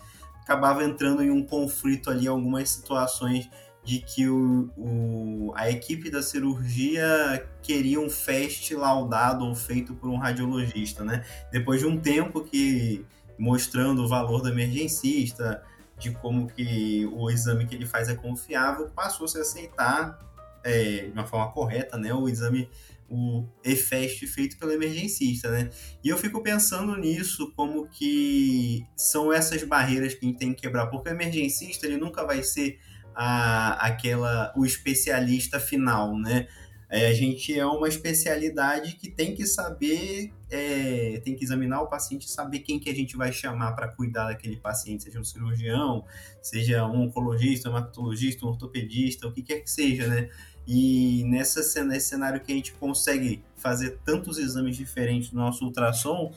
acabava 0.41 0.85
entrando 0.85 1.21
em 1.21 1.31
um 1.31 1.45
conflito 1.45 2.11
ali, 2.11 2.29
algumas 2.29 2.71
situações 2.71 3.51
de 3.83 3.99
que 3.99 4.29
o, 4.29 4.71
o, 4.77 5.53
a 5.57 5.69
equipe 5.69 6.11
da 6.11 6.23
cirurgia 6.23 7.45
queria 7.61 7.99
um 7.99 8.11
fest 8.11 8.71
laudado 8.73 9.45
ou 9.45 9.55
feito 9.55 9.95
por 9.95 10.11
um 10.11 10.17
radiologista, 10.17 11.03
né? 11.03 11.25
Depois 11.51 11.81
de 11.81 11.87
um 11.87 11.99
tempo 11.99 12.45
que 12.45 13.05
mostrando 13.39 14.03
o 14.03 14.09
valor 14.09 14.43
do 14.43 14.49
emergencista, 14.49 15.63
de 16.01 16.11
como 16.13 16.49
que 16.49 17.07
o 17.13 17.31
exame 17.31 17.67
que 17.67 17.75
ele 17.75 17.87
faz 17.87 18.09
é 18.09 18.15
confiável, 18.15 18.89
passou-se 18.91 19.39
a 19.39 19.43
aceitar 19.43 20.19
é, 20.65 21.07
de 21.07 21.13
uma 21.13 21.27
forma 21.27 21.53
correta, 21.53 21.97
né, 21.97 22.13
o 22.13 22.29
exame 22.29 22.69
o 23.11 23.45
EFEST 23.65 24.25
feito 24.29 24.57
pelo 24.57 24.71
emergencista, 24.71 25.51
né? 25.51 25.69
E 26.03 26.09
eu 26.09 26.17
fico 26.17 26.41
pensando 26.45 26.97
nisso, 26.97 27.53
como 27.57 27.89
que 27.89 28.87
são 28.97 29.33
essas 29.33 29.65
barreiras 29.65 30.15
que 30.15 30.25
a 30.25 30.29
gente 30.29 30.39
tem 30.39 30.55
que 30.55 30.63
quebrar, 30.63 30.87
porque 30.87 31.09
o 31.09 31.13
emergencista 31.13 31.87
ele 31.87 31.97
nunca 31.97 32.25
vai 32.25 32.45
ser 32.45 32.79
a, 33.13 33.85
aquela 33.85 34.53
o 34.57 34.65
especialista 34.65 35.59
final, 35.59 36.17
né? 36.17 36.47
É, 36.91 37.07
a 37.07 37.15
gente 37.15 37.57
é 37.57 37.65
uma 37.65 37.87
especialidade 37.87 38.97
que 38.97 39.09
tem 39.09 39.33
que 39.33 39.47
saber, 39.47 40.33
é, 40.51 41.21
tem 41.25 41.37
que 41.37 41.45
examinar 41.45 41.83
o 41.83 41.87
paciente, 41.87 42.29
saber 42.29 42.59
quem 42.61 42.81
que 42.81 42.91
a 42.91 42.95
gente 42.95 43.17
vai 43.17 43.33
chamar 43.33 43.73
para 43.73 43.87
cuidar 43.87 44.27
daquele 44.27 44.57
paciente, 44.57 45.05
seja 45.05 45.21
um 45.21 45.25
cirurgião, 45.25 46.05
seja 46.43 46.85
um 46.85 47.03
oncologista, 47.03 47.71
um 47.71 47.77
hematologista, 47.77 48.45
um 48.45 48.49
ortopedista, 48.49 49.29
o 49.29 49.33
que 49.33 49.41
quer 49.41 49.61
que 49.61 49.71
seja, 49.71 50.09
né? 50.09 50.29
E 50.67 51.23
nessa, 51.29 51.85
nesse 51.85 52.09
cenário 52.09 52.41
que 52.41 52.51
a 52.51 52.55
gente 52.57 52.73
consegue 52.73 53.45
fazer 53.57 54.01
tantos 54.05 54.37
exames 54.37 54.77
diferentes 54.77 55.31
no 55.31 55.41
nosso 55.41 55.65
ultrassom, 55.65 56.33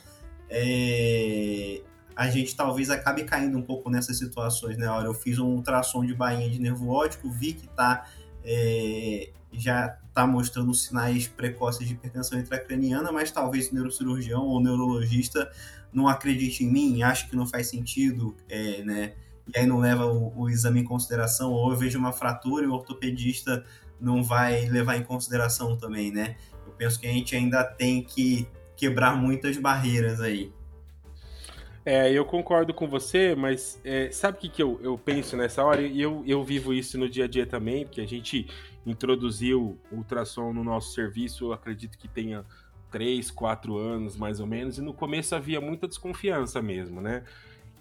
é, 0.49 1.81
a 2.15 2.29
gente 2.29 2.55
talvez 2.55 2.91
acabe 2.91 3.23
caindo 3.23 3.57
um 3.57 3.61
pouco 3.63 3.89
nessas 3.89 4.19
situações, 4.19 4.77
né? 4.77 4.87
Olha, 4.87 5.07
eu 5.07 5.15
fiz 5.15 5.39
um 5.39 5.47
ultrassom 5.47 6.05
de 6.05 6.13
bainha 6.13 6.47
de 6.47 6.59
nervo 6.59 6.89
óptico, 6.89 7.31
vi 7.31 7.53
que 7.53 7.67
tá, 7.69 8.07
é, 8.45 9.31
já 9.63 9.97
está 10.07 10.27
mostrando 10.27 10.73
sinais 10.73 11.27
precoces 11.27 11.87
de 11.87 11.93
hipertensão 11.93 12.37
intracraniana, 12.37 13.11
mas 13.11 13.31
talvez 13.31 13.71
o 13.71 13.75
neurocirurgião 13.75 14.45
ou 14.45 14.61
neurologista 14.61 15.51
não 15.91 16.07
acredite 16.07 16.63
em 16.63 16.71
mim, 16.71 17.03
ache 17.03 17.29
que 17.29 17.35
não 17.35 17.45
faz 17.45 17.67
sentido, 17.67 18.35
é, 18.49 18.83
né? 18.83 19.13
E 19.53 19.59
aí 19.59 19.65
não 19.65 19.79
leva 19.79 20.05
o, 20.05 20.41
o, 20.41 20.49
exame 20.49 20.81
em 20.81 20.83
consideração, 20.83 21.51
ou 21.51 21.71
eu 21.71 21.77
vejo 21.77 21.97
uma 21.99 22.13
fratura 22.13 22.63
e 22.63 22.67
o 22.67 22.73
ortopedista 22.73 23.63
não 23.99 24.23
vai 24.23 24.67
levar 24.67 24.97
em 24.97 25.03
consideração 25.03 25.77
também, 25.77 26.11
né? 26.11 26.35
Eu 26.65 26.73
penso 26.73 26.99
que 26.99 27.07
a 27.07 27.11
gente 27.11 27.35
ainda 27.35 27.63
tem 27.63 28.01
que 28.03 28.47
quebrar 28.75 29.15
muitas 29.15 29.57
barreiras 29.57 30.19
aí. 30.21 30.51
É, 31.85 32.09
eu 32.11 32.23
concordo 32.23 32.73
com 32.73 32.87
você, 32.87 33.35
mas 33.35 33.79
é, 33.83 34.09
sabe 34.09 34.37
o 34.37 34.41
que, 34.41 34.49
que 34.49 34.63
eu, 34.63 34.79
eu 34.81 34.97
penso 34.97 35.35
nessa 35.35 35.63
hora? 35.65 35.81
E 35.81 36.01
eu, 36.01 36.23
eu 36.25 36.41
vivo 36.43 36.73
isso 36.73 36.97
no 36.97 37.09
dia 37.09 37.25
a 37.25 37.27
dia 37.27 37.45
também, 37.45 37.85
porque 37.85 37.99
a 37.99 38.07
gente 38.07 38.47
introduziu 38.85 39.79
ultrassom 39.91 40.53
no 40.53 40.63
nosso 40.63 40.93
serviço, 40.93 41.53
acredito 41.53 41.97
que 41.97 42.07
tenha 42.07 42.45
três, 42.91 43.31
quatro 43.31 43.77
anos 43.77 44.15
mais 44.15 44.39
ou 44.39 44.45
menos, 44.45 44.77
e 44.77 44.81
no 44.81 44.93
começo 44.93 45.35
havia 45.35 45.59
muita 45.59 45.87
desconfiança 45.87 46.61
mesmo, 46.61 47.01
né? 47.01 47.23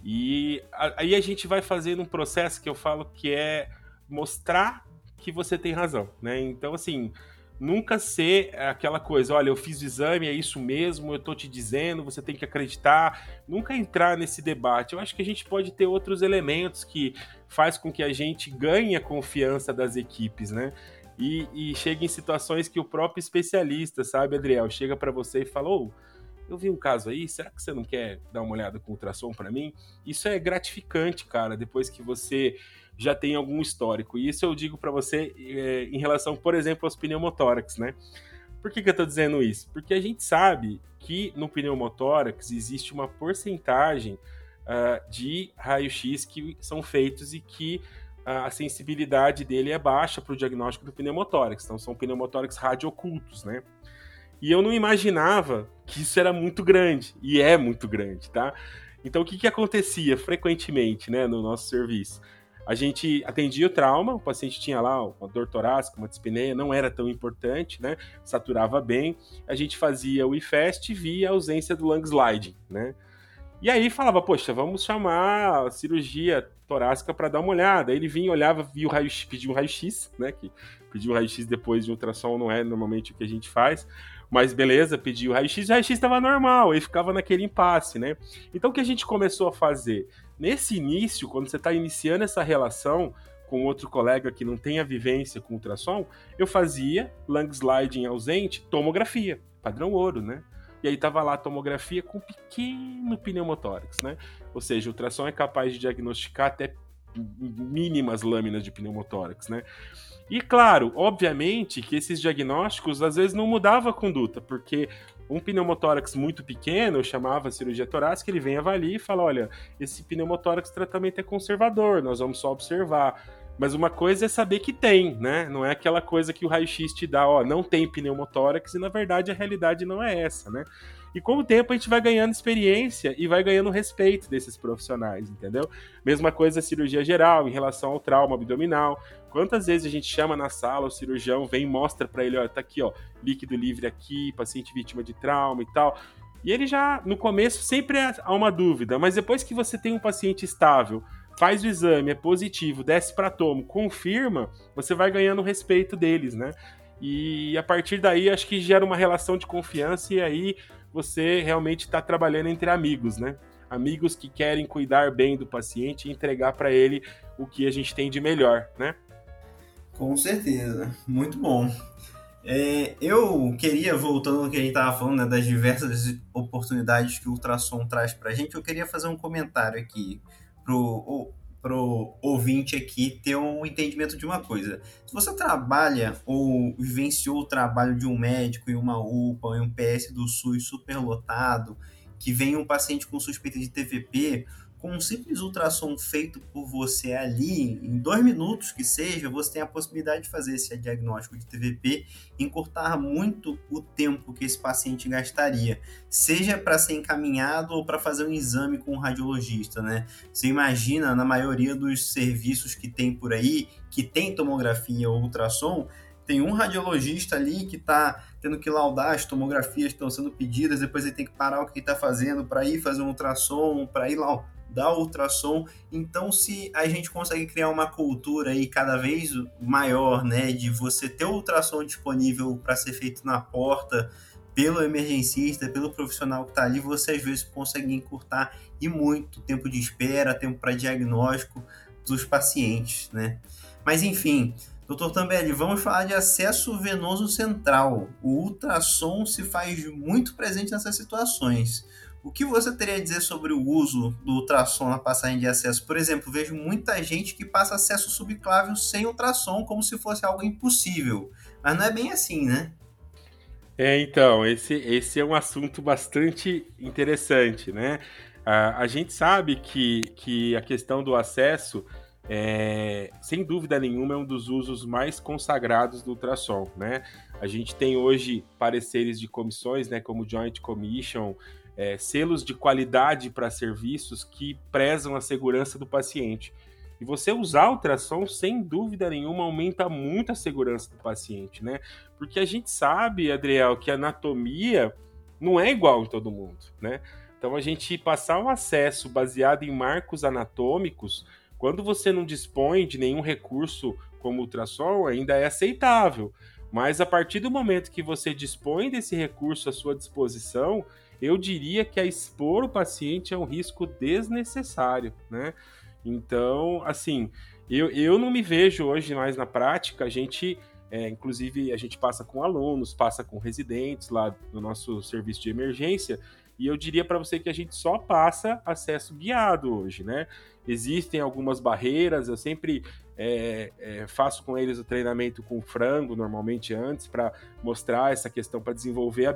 E 0.05 0.63
aí 0.97 1.15
a 1.15 1.21
gente 1.21 1.47
vai 1.47 1.63
fazendo 1.63 2.03
um 2.03 2.07
processo 2.07 2.61
que 2.61 2.69
eu 2.69 2.75
falo 2.75 3.05
que 3.15 3.33
é 3.33 3.71
mostrar 4.09 4.87
que 5.19 5.31
você 5.31 5.57
tem 5.57 5.73
razão, 5.73 6.09
né? 6.21 6.41
Então, 6.41 6.75
assim, 6.75 7.13
nunca 7.63 7.97
ser 7.97 8.53
aquela 8.59 8.99
coisa, 8.99 9.35
olha, 9.35 9.49
eu 9.49 9.55
fiz 9.55 9.81
o 9.81 9.85
exame, 9.85 10.27
é 10.27 10.33
isso 10.33 10.59
mesmo, 10.59 11.15
eu 11.15 11.19
tô 11.21 11.33
te 11.33 11.47
dizendo, 11.47 12.03
você 12.03 12.21
tem 12.21 12.35
que 12.35 12.45
acreditar. 12.45 13.41
Nunca 13.47 13.73
entrar 13.73 14.19
nesse 14.19 14.43
debate. 14.43 14.95
Eu 14.95 14.99
acho 14.99 15.15
que 15.15 15.23
a 15.23 15.25
gente 15.25 15.45
pode 15.45 15.71
ter 15.71 15.87
outros 15.87 16.23
elementos 16.23 16.83
que 16.83 17.15
faz 17.47 17.79
com 17.79 17.93
que 17.93 18.03
a 18.03 18.13
gente 18.13 18.51
ganhe 18.51 18.97
a 18.97 19.01
confiança 19.01 19.73
das 19.73 19.95
equipes, 19.95 20.51
né? 20.51 20.73
E, 21.17 21.47
e 21.55 21.75
chega 21.77 22.05
em 22.05 22.09
situações 22.09 22.67
que 22.67 22.81
o 22.81 22.85
próprio 22.85 23.21
especialista, 23.21 24.03
sabe, 24.03 24.35
Adriel, 24.35 24.69
chega 24.69 24.97
para 24.97 25.13
você 25.13 25.43
e 25.43 25.47
fala, 25.47 25.69
oh, 25.69 25.93
eu 26.53 26.59
vi 26.59 26.71
um 26.71 26.77
caso 26.77 27.11
aí, 27.11 27.29
será 27.29 27.51
que 27.51 27.63
você 27.63 27.73
não 27.73 27.85
quer 27.85 28.21
dar 28.33 28.43
uma 28.43 28.53
olhada 28.53 28.79
com 28.79 28.93
ultrassom 28.93 29.33
para 29.33 29.51
mim? 29.51 29.73
Isso 30.05 30.29
é 30.29 30.39
gratificante, 30.39 31.27
cara, 31.27 31.57
depois 31.57 31.89
que 31.91 32.03
você 32.03 32.57
já 32.97 33.15
tem 33.15 33.35
algum 33.35 33.61
histórico. 33.61 34.19
E 34.19 34.29
isso 34.29 34.45
eu 34.45 34.55
digo 34.55 34.77
para 34.77 34.91
você 34.91 35.35
é, 35.37 35.85
em 35.85 35.99
relação, 35.99 36.37
por 36.37 36.55
exemplo, 36.55 36.87
aos 36.87 36.97
pneumotórax, 36.97 37.79
né? 37.79 37.95
Por 38.61 38.71
que, 38.71 38.81
que 38.81 38.89
eu 38.89 38.93
estou 38.93 39.07
dizendo 39.07 39.43
isso? 39.43 39.69
Porque 39.73 39.93
a 39.93 40.01
gente 40.01 40.23
sabe 40.23 40.81
que 40.99 41.33
no 41.37 41.49
pneumotórax 41.49 42.53
existe 42.53 42.93
uma 42.93 43.09
porcentagem 43.09 44.15
uh, 44.15 45.11
de 45.11 45.53
raio-x 45.57 46.25
que 46.25 46.57
são 46.61 46.81
feitos 46.81 47.35
e 47.35 47.41
que 47.41 47.81
uh, 48.21 48.47
a 48.47 48.51
sensibilidade 48.51 49.45
dele 49.45 49.73
é 49.73 49.79
baixa 49.79 50.21
para 50.21 50.33
o 50.33 50.37
diagnóstico 50.37 50.85
do 50.85 50.93
pneumotórax. 50.93 51.65
Então 51.65 51.77
são 51.77 51.95
pneumotórax 51.95 52.57
radioocultos, 52.57 53.45
né? 53.45 53.65
E 54.43 54.51
eu 54.51 54.61
não 54.61 54.73
imaginava 54.73 55.71
que 55.87 56.03
isso 56.03 56.19
era 56.19 56.33
muito 56.33 56.65
grande, 56.65 57.15
e 57.23 57.41
é 57.41 57.57
muito 57.57 57.87
grande, 57.87 58.29
tá? 58.29 58.53
Então 59.05 59.23
o 59.23 59.25
que, 59.25 59.39
que 59.39 59.47
acontecia 59.47 60.17
frequentemente 60.17 61.13
né, 61.13 61.29
no 61.29 61.41
nosso 61.41 61.69
serviço? 61.69 62.21
A 62.67 62.75
gente 62.75 63.23
atendia 63.25 63.67
o 63.67 63.71
trauma, 63.71 64.15
o 64.15 64.21
paciente 64.21 64.61
tinha 64.61 64.81
lá 64.81 65.05
uma 65.05 65.29
dor 65.29 65.49
torácica, 65.49 65.99
uma 65.99 66.09
dispneia, 66.09 66.55
não 66.55 66.75
era 66.75 66.91
tão 66.91 67.09
importante, 67.09 67.83
né? 67.83 67.97
Saturava 68.23 68.81
bem. 68.81 69.17
A 69.49 69.55
gente 69.55 69.77
fazia 69.77 70.27
o 70.27 70.35
IFEST 70.35 70.91
e 70.91 70.95
via 70.95 71.29
a 71.29 71.33
ausência 71.33 71.75
do 71.75 71.87
lung 71.87 72.03
sliding, 72.05 72.55
né? 72.71 72.95
E 73.61 73.69
aí 73.69 73.91
falava, 73.91 74.23
poxa, 74.23 74.53
vamos 74.53 74.85
chamar 74.85 75.67
a 75.67 75.71
cirurgia 75.71 76.49
torácica 76.67 77.13
para 77.13 77.29
dar 77.29 77.41
uma 77.41 77.51
olhada. 77.51 77.93
Ele 77.93 78.07
vinha, 78.07 78.31
olhava, 78.31 78.63
via 78.63 78.87
o 78.87 78.91
raio-x, 78.91 79.25
pedia 79.25 79.51
um 79.51 79.55
raio-x, 79.55 80.13
né? 80.17 80.31
Que 80.31 80.51
pedir 80.93 81.11
um 81.11 81.15
raio-x 81.15 81.45
depois 81.47 81.85
de 81.85 81.91
ultrassom 81.91 82.39
não 82.39 82.51
é 82.51 82.63
normalmente 82.63 83.11
o 83.11 83.15
que 83.15 83.25
a 83.25 83.29
gente 83.29 83.49
faz. 83.49 83.87
Mas 84.33 84.55
beleza, 84.55 84.97
pediu 84.97 85.33
o 85.33 85.35
raio-x, 85.35 85.69
o 85.69 85.73
raio-x 85.73 85.91
estava 85.91 86.19
normal, 86.19 86.71
aí 86.71 86.81
ficava 86.81 87.13
naquele 87.13 87.45
impasse, 87.45 87.99
né? 87.99 88.17
Então 88.55 88.71
o 88.71 88.73
que 88.73 88.81
a 88.81 88.85
gente 88.85 89.05
começou 89.05 89.47
a 89.47 89.53
fazer? 89.53 90.09
Nesse 90.39 90.75
início, 90.75 91.29
quando 91.29 91.51
você 91.51 91.59
está 91.59 91.71
iniciando 91.71 92.25
essa 92.25 92.43
relação 92.43 93.13
com 93.47 93.67
outro 93.67 93.91
colega 93.91 94.33
que 94.33 94.43
não 94.43 94.57
tem 94.57 94.81
a 94.81 94.85
vivência 94.85 95.39
com 95.39 95.53
ultrassom, 95.53 96.07
eu 96.39 96.47
fazia 96.47 97.13
lung 97.29 97.51
sliding 97.51 98.07
ausente, 98.07 98.67
tomografia, 98.71 99.39
padrão 99.61 99.93
ouro, 99.93 100.23
né? 100.23 100.43
E 100.83 100.89
aí 100.89 100.97
tava 100.97 101.23
lá 101.23 101.35
a 101.35 101.37
tomografia 101.37 102.03
com 102.03 102.19
pequeno 102.19 103.19
pneumotórax, 103.19 104.01
né? 104.01 104.17
Ou 104.55 104.63
seja, 104.63 104.89
o 104.89 104.93
ultrassom 104.93 105.29
é 105.29 105.33
capaz 105.33 105.75
de 105.75 105.79
diagnosticar 105.79 106.47
até 106.47 106.75
mínimas 107.15 108.23
lâminas 108.23 108.65
de 108.65 108.71
pneumotórax, 108.71 109.51
né? 109.51 109.63
E 110.33 110.41
claro, 110.41 110.91
obviamente 110.97 111.83
que 111.83 111.95
esses 111.95 112.19
diagnósticos 112.19 113.03
às 113.03 113.17
vezes 113.17 113.35
não 113.35 113.47
mudavam 113.47 113.91
a 113.91 113.95
conduta, 113.95 114.41
porque 114.41 114.89
um 115.29 115.39
pneumotórax 115.39 116.15
muito 116.15 116.43
pequeno, 116.43 116.97
eu 116.97 117.05
chamava 117.05 117.51
cirurgia 117.51 117.87
torácica, 117.87 118.31
ele 118.31 118.41
vem 118.41 118.57
avaliar 118.57 118.95
e 118.95 118.99
fala: 118.99 119.25
olha, 119.25 119.51
esse 119.79 120.03
pneumotórax 120.03 120.71
tratamento 120.71 121.19
é 121.19 121.23
conservador, 121.23 122.03
nós 122.03 122.21
vamos 122.21 122.39
só 122.39 122.51
observar. 122.51 123.23
Mas 123.59 123.75
uma 123.75 123.91
coisa 123.91 124.25
é 124.25 124.29
saber 124.29 124.61
que 124.61 124.73
tem, 124.73 125.15
né? 125.17 125.47
Não 125.51 125.67
é 125.67 125.73
aquela 125.73 126.01
coisa 126.01 126.33
que 126.33 126.47
o 126.47 126.49
raio-x 126.49 126.95
te 126.95 127.07
dá, 127.07 127.29
ó, 127.29 127.45
não 127.45 127.63
tem 127.63 127.87
pneumotórax, 127.87 128.73
e 128.73 128.79
na 128.79 128.89
verdade 128.89 129.31
a 129.31 129.35
realidade 129.35 129.85
não 129.85 130.03
é 130.03 130.19
essa, 130.19 130.51
né? 130.51 130.65
E 131.15 131.21
com 131.21 131.37
o 131.37 131.45
tempo 131.45 131.73
a 131.73 131.77
gente 131.77 131.91
vai 131.91 132.01
ganhando 132.01 132.33
experiência 132.33 133.15
e 133.19 133.27
vai 133.27 133.43
ganhando 133.43 133.69
respeito 133.69 134.31
desses 134.31 134.57
profissionais, 134.57 135.29
entendeu? 135.29 135.69
Mesma 136.03 136.33
coisa 136.33 136.61
a 136.61 136.63
cirurgia 136.63 137.05
geral 137.05 137.47
em 137.47 137.53
relação 137.53 137.91
ao 137.91 138.01
trauma 138.01 138.35
abdominal. 138.35 138.99
Quantas 139.33 139.67
vezes 139.67 139.87
a 139.87 139.91
gente 139.91 140.07
chama 140.07 140.37
na 140.37 140.51
sala, 140.51 140.87
o 140.87 140.91
cirurgião 140.91 141.47
vem 141.47 141.63
e 141.63 141.67
mostra 141.67 142.07
para 142.07 142.25
ele, 142.25 142.37
ó, 142.37 142.47
tá 142.47 142.61
aqui, 142.61 142.83
ó, 142.83 142.93
líquido 143.23 143.57
livre 143.57 143.87
aqui, 143.87 144.33
paciente 144.37 144.75
vítima 144.75 145.03
de 145.03 145.15
trauma 145.15 145.63
e 145.63 145.67
tal. 145.73 145.99
E 146.45 146.53
ele 146.53 146.67
já, 146.67 147.01
no 147.07 147.17
começo, 147.17 147.63
sempre 147.63 147.99
há 147.99 148.33
uma 148.35 148.51
dúvida, 148.51 148.99
mas 148.99 149.15
depois 149.15 149.43
que 149.43 149.55
você 149.55 149.79
tem 149.79 149.93
um 149.93 149.99
paciente 149.99 150.45
estável, 150.45 151.03
faz 151.39 151.65
o 151.65 151.67
exame, 151.67 152.11
é 152.11 152.15
positivo, 152.15 152.85
desce 152.85 153.15
para 153.15 153.31
tomo, 153.31 153.65
confirma, 153.65 154.51
você 154.75 154.95
vai 154.95 155.11
ganhando 155.11 155.39
o 155.39 155.45
respeito 155.45 155.97
deles, 155.97 156.35
né? 156.35 156.51
E 157.01 157.57
a 157.57 157.63
partir 157.63 157.99
daí, 157.99 158.29
acho 158.29 158.47
que 158.47 158.61
gera 158.61 158.85
uma 158.85 158.97
relação 158.97 159.37
de 159.37 159.47
confiança 159.47 160.15
e 160.15 160.21
aí 160.21 160.57
você 160.93 161.41
realmente 161.41 161.81
está 161.81 162.03
trabalhando 162.03 162.49
entre 162.49 162.69
amigos, 162.71 163.17
né? 163.19 163.37
Amigos 163.71 164.15
que 164.15 164.29
querem 164.29 164.67
cuidar 164.67 165.11
bem 165.11 165.37
do 165.37 165.47
paciente 165.47 166.09
e 166.09 166.13
entregar 166.13 166.53
para 166.53 166.71
ele 166.71 167.03
o 167.39 167.47
que 167.47 167.67
a 167.67 167.71
gente 167.71 167.95
tem 167.95 168.11
de 168.11 168.21
melhor, 168.21 168.69
né? 168.79 168.95
Com 169.93 170.17
certeza, 170.17 170.95
muito 171.07 171.39
bom. 171.39 171.71
É, 172.45 172.97
eu 173.01 173.55
queria, 173.57 173.97
voltando 173.97 174.43
ao 174.43 174.51
que 174.51 174.57
a 174.57 174.61
gente 174.61 174.71
estava 174.71 174.99
falando, 174.99 175.19
né, 175.19 175.27
das 175.27 175.45
diversas 175.45 176.17
oportunidades 176.35 177.19
que 177.19 177.29
o 177.29 177.33
ultrassom 177.33 177.87
traz 177.87 178.13
para 178.13 178.31
a 178.31 178.35
gente, 178.35 178.55
eu 178.55 178.63
queria 178.63 178.87
fazer 178.87 179.07
um 179.07 179.17
comentário 179.17 179.79
aqui 179.79 180.21
pro, 180.65 181.33
pro 181.61 182.17
ouvinte 182.21 182.75
aqui 182.75 183.21
ter 183.23 183.37
um 183.37 183.65
entendimento 183.65 184.17
de 184.17 184.27
uma 184.27 184.41
coisa. 184.41 184.83
Se 185.07 185.15
você 185.15 185.35
trabalha 185.37 186.21
ou 186.27 186.75
vivenciou 186.77 187.39
o 187.39 187.47
trabalho 187.47 187.97
de 187.97 188.07
um 188.07 188.19
médico 188.19 188.71
em 188.71 188.75
uma 188.75 188.99
UPA, 188.99 189.57
em 189.57 189.61
um 189.61 189.71
PS 189.71 190.13
do 190.13 190.27
SUS 190.27 190.67
superlotado, 190.67 191.79
que 192.19 192.33
vem 192.33 192.57
um 192.57 192.65
paciente 192.65 193.07
com 193.07 193.21
suspeita 193.21 193.59
de 193.59 193.69
TVP, 193.69 194.47
com 194.83 194.91
um 194.91 195.01
simples 195.01 195.39
ultrassom 195.39 195.97
feito 195.97 196.41
por 196.53 196.67
você 196.67 197.13
ali, 197.13 197.79
em 197.81 197.99
dois 197.99 198.23
minutos 198.23 198.73
que 198.73 198.83
seja, 198.83 199.31
você 199.31 199.53
tem 199.53 199.63
a 199.63 199.67
possibilidade 199.67 200.25
de 200.25 200.29
fazer 200.29 200.57
esse 200.57 200.77
diagnóstico 200.77 201.39
de 201.39 201.47
TVP, 201.47 202.05
encurtar 202.37 202.99
muito 202.99 203.57
o 203.71 203.81
tempo 203.81 204.33
que 204.33 204.45
esse 204.45 204.59
paciente 204.59 205.09
gastaria, 205.09 205.81
seja 206.11 206.59
para 206.59 206.77
ser 206.81 206.95
encaminhado 206.95 207.73
ou 207.75 207.87
para 207.87 207.97
fazer 208.01 208.27
um 208.27 208.33
exame 208.33 208.77
com 208.77 208.97
um 208.97 208.99
radiologista, 208.99 209.81
né? 209.81 210.05
Você 210.33 210.49
imagina, 210.49 211.15
na 211.15 211.25
maioria 211.25 211.77
dos 211.77 212.13
serviços 212.13 212.75
que 212.75 212.89
tem 212.89 213.15
por 213.15 213.33
aí, 213.33 213.69
que 213.89 214.03
tem 214.03 214.35
tomografia 214.35 215.09
ou 215.09 215.23
ultrassom, 215.23 215.87
tem 216.27 216.41
um 216.41 216.53
radiologista 216.53 217.37
ali 217.37 217.67
que 217.67 217.77
está 217.77 218.25
tendo 218.41 218.59
que 218.59 218.69
laudar 218.69 219.15
as 219.15 219.25
tomografias 219.25 219.89
que 219.89 219.95
estão 219.95 220.11
sendo 220.11 220.33
pedidas, 220.33 220.81
depois 220.81 221.05
ele 221.05 221.15
tem 221.15 221.27
que 221.27 221.33
parar 221.33 221.63
o 221.63 221.67
que 221.67 221.79
está 221.79 221.95
fazendo 221.95 222.45
para 222.45 222.65
ir 222.65 222.81
fazer 222.81 223.03
um 223.03 223.09
ultrassom, 223.09 223.87
para 223.87 224.11
ir 224.11 224.17
lá 224.17 224.45
da 224.73 224.93
ultrassom. 224.97 225.67
Então, 225.91 226.33
se 226.33 226.71
a 226.75 226.87
gente 226.87 227.11
consegue 227.11 227.47
criar 227.47 227.69
uma 227.69 227.87
cultura 227.87 228.51
aí 228.51 228.67
cada 228.67 228.97
vez 228.97 229.31
maior, 229.61 230.25
né, 230.25 230.53
de 230.53 230.71
você 230.71 231.09
ter 231.09 231.25
o 231.25 231.33
ultrassom 231.33 231.85
disponível 231.85 232.57
para 232.57 232.75
ser 232.77 232.93
feito 232.93 233.25
na 233.25 233.41
porta 233.41 234.11
pelo 234.55 234.83
emergencista, 234.83 235.69
pelo 235.69 235.91
profissional 235.91 236.45
que 236.45 236.51
está 236.51 236.65
ali, 236.65 236.81
você 236.81 237.13
às 237.13 237.23
vezes 237.23 237.43
consegue 237.43 237.93
encurtar 237.95 238.57
e 238.81 238.89
muito 238.89 239.41
tempo 239.41 239.69
de 239.69 239.79
espera, 239.79 240.35
tempo 240.35 240.59
para 240.59 240.73
diagnóstico 240.73 241.63
dos 242.07 242.25
pacientes, 242.25 243.09
né? 243.13 243.39
Mas 243.85 244.03
enfim, 244.03 244.55
doutor 244.87 245.11
Tambelli, 245.11 245.53
vamos 245.53 245.81
falar 245.81 246.05
de 246.05 246.15
acesso 246.15 246.79
venoso 246.79 247.29
central. 247.29 248.09
O 248.23 248.43
ultrassom 248.43 249.25
se 249.25 249.43
faz 249.43 249.87
muito 249.93 250.35
presente 250.35 250.71
nessas 250.73 250.97
situações. 250.97 251.87
O 252.25 252.31
que 252.31 252.45
você 252.45 252.75
teria 252.77 252.97
a 252.97 253.01
dizer 253.01 253.21
sobre 253.21 253.53
o 253.53 253.61
uso 253.61 254.11
do 254.25 254.33
ultrassom 254.33 254.89
na 254.89 254.99
passagem 254.99 255.41
de 255.41 255.47
acesso? 255.47 255.85
Por 255.85 255.97
exemplo, 255.97 256.31
vejo 256.31 256.55
muita 256.55 257.03
gente 257.03 257.35
que 257.35 257.45
passa 257.45 257.75
acesso 257.75 258.11
subclávio 258.11 258.77
sem 258.77 259.07
ultrassom, 259.07 259.65
como 259.65 259.83
se 259.83 259.99
fosse 259.99 260.25
algo 260.25 260.45
impossível. 260.45 261.33
Mas 261.63 261.77
não 261.77 261.85
é 261.85 261.91
bem 261.91 262.13
assim, 262.13 262.47
né? 262.47 262.73
É, 263.77 264.01
então, 264.01 264.47
esse, 264.47 264.75
esse 264.75 265.19
é 265.19 265.25
um 265.25 265.35
assunto 265.35 265.83
bastante 265.83 266.65
interessante, 266.79 267.73
né? 267.73 267.99
A, 268.47 268.83
a 268.83 268.87
gente 268.87 269.13
sabe 269.13 269.57
que, 269.57 270.03
que 270.15 270.55
a 270.55 270.63
questão 270.63 271.03
do 271.03 271.17
acesso, 271.17 271.85
é, 272.29 273.11
sem 273.21 273.43
dúvida 273.43 273.81
nenhuma, 273.81 274.15
é 274.15 274.17
um 274.17 274.25
dos 274.25 274.49
usos 274.49 274.85
mais 274.85 275.19
consagrados 275.19 276.03
do 276.03 276.11
ultrassom, 276.11 276.71
né? 276.77 277.03
A 277.41 277.49
gente 277.49 277.75
tem 277.75 277.97
hoje 277.97 278.45
pareceres 278.59 279.19
de 279.19 279.27
comissões, 279.27 279.89
né, 279.89 280.01
como 280.01 280.29
Joint 280.29 280.61
Commission, 280.61 281.35
é, 281.77 281.97
selos 281.97 282.45
de 282.45 282.55
qualidade 282.55 283.31
para 283.31 283.51
serviços 283.51 284.25
que 284.25 284.59
prezam 284.71 285.17
a 285.17 285.21
segurança 285.21 285.79
do 285.79 285.87
paciente. 285.87 286.53
E 287.01 287.05
você 287.05 287.33
usar 287.33 287.71
ultrassom, 287.71 288.27
sem 288.27 288.63
dúvida 288.63 289.11
nenhuma, 289.11 289.43
aumenta 289.43 289.89
muito 289.89 290.31
a 290.31 290.37
segurança 290.37 290.91
do 290.91 290.97
paciente, 291.03 291.65
né? 291.65 291.81
Porque 292.17 292.39
a 292.39 292.45
gente 292.45 292.71
sabe, 292.71 293.33
Adriel, 293.33 293.77
que 293.77 293.91
a 293.91 293.95
anatomia 293.95 294.95
não 295.41 295.59
é 295.59 295.71
igual 295.71 296.05
em 296.05 296.07
todo 296.07 296.31
mundo, 296.31 296.59
né? 296.81 297.01
Então 297.37 297.57
a 297.57 297.61
gente 297.61 297.99
passar 297.99 298.39
um 298.39 298.49
acesso 298.49 299.09
baseado 299.09 299.65
em 299.65 299.71
marcos 299.73 300.23
anatômicos, 300.23 301.27
quando 301.59 301.83
você 301.83 302.13
não 302.13 302.25
dispõe 302.25 302.87
de 302.87 302.99
nenhum 302.99 303.21
recurso 303.21 303.97
como 304.21 304.41
ultrassom, 304.41 305.09
ainda 305.09 305.35
é 305.35 305.47
aceitável. 305.47 306.33
Mas 306.71 307.01
a 307.01 307.07
partir 307.07 307.41
do 307.41 307.51
momento 307.51 307.91
que 307.91 308.03
você 308.03 308.33
dispõe 308.33 308.89
desse 308.89 309.17
recurso 309.17 309.69
à 309.69 309.73
sua 309.73 309.97
disposição, 309.97 310.85
eu 311.23 311.39
diria 311.39 311.85
que 311.85 312.01
a 312.01 312.05
expor 312.05 312.65
o 312.65 312.69
paciente 312.69 313.33
é 313.33 313.39
um 313.39 313.45
risco 313.45 313.87
desnecessário, 313.87 315.15
né? 315.31 315.55
Então, 316.05 316.83
assim, 316.85 317.31
eu, 317.71 317.89
eu 317.91 318.19
não 318.19 318.29
me 318.29 318.43
vejo 318.43 318.85
hoje 318.87 319.15
mais 319.15 319.37
na 319.37 319.47
prática, 319.47 320.05
a 320.05 320.09
gente, 320.09 320.59
é, 320.91 321.09
inclusive, 321.09 321.73
a 321.73 321.77
gente 321.77 321.97
passa 321.97 322.25
com 322.25 322.43
alunos, 322.43 322.93
passa 322.93 323.23
com 323.23 323.39
residentes 323.39 324.11
lá 324.11 324.35
no 324.53 324.61
nosso 324.61 325.01
serviço 325.01 325.41
de 325.41 325.51
emergência, 325.51 326.19
e 326.59 326.67
eu 326.67 326.77
diria 326.77 327.05
para 327.05 327.19
você 327.19 327.39
que 327.39 327.49
a 327.49 327.55
gente 327.55 327.75
só 327.75 327.99
passa 327.99 328.61
acesso 328.67 329.15
guiado 329.15 329.73
hoje, 329.73 330.03
né? 330.03 330.27
Existem 330.67 331.21
algumas 331.21 331.61
barreiras, 331.61 332.29
eu 332.29 332.37
sempre 332.37 332.85
é, 333.17 333.73
é, 333.79 334.07
faço 334.07 334.43
com 334.45 334.59
eles 334.59 334.79
o 334.79 334.85
treinamento 334.85 335.43
com 335.43 335.61
frango, 335.63 336.17
normalmente 336.17 336.75
antes, 336.75 337.07
para 337.07 337.33
mostrar 337.63 338.13
essa 338.13 338.29
questão, 338.29 338.61
para 338.61 338.73
desenvolver 338.73 339.27
a 339.27 339.33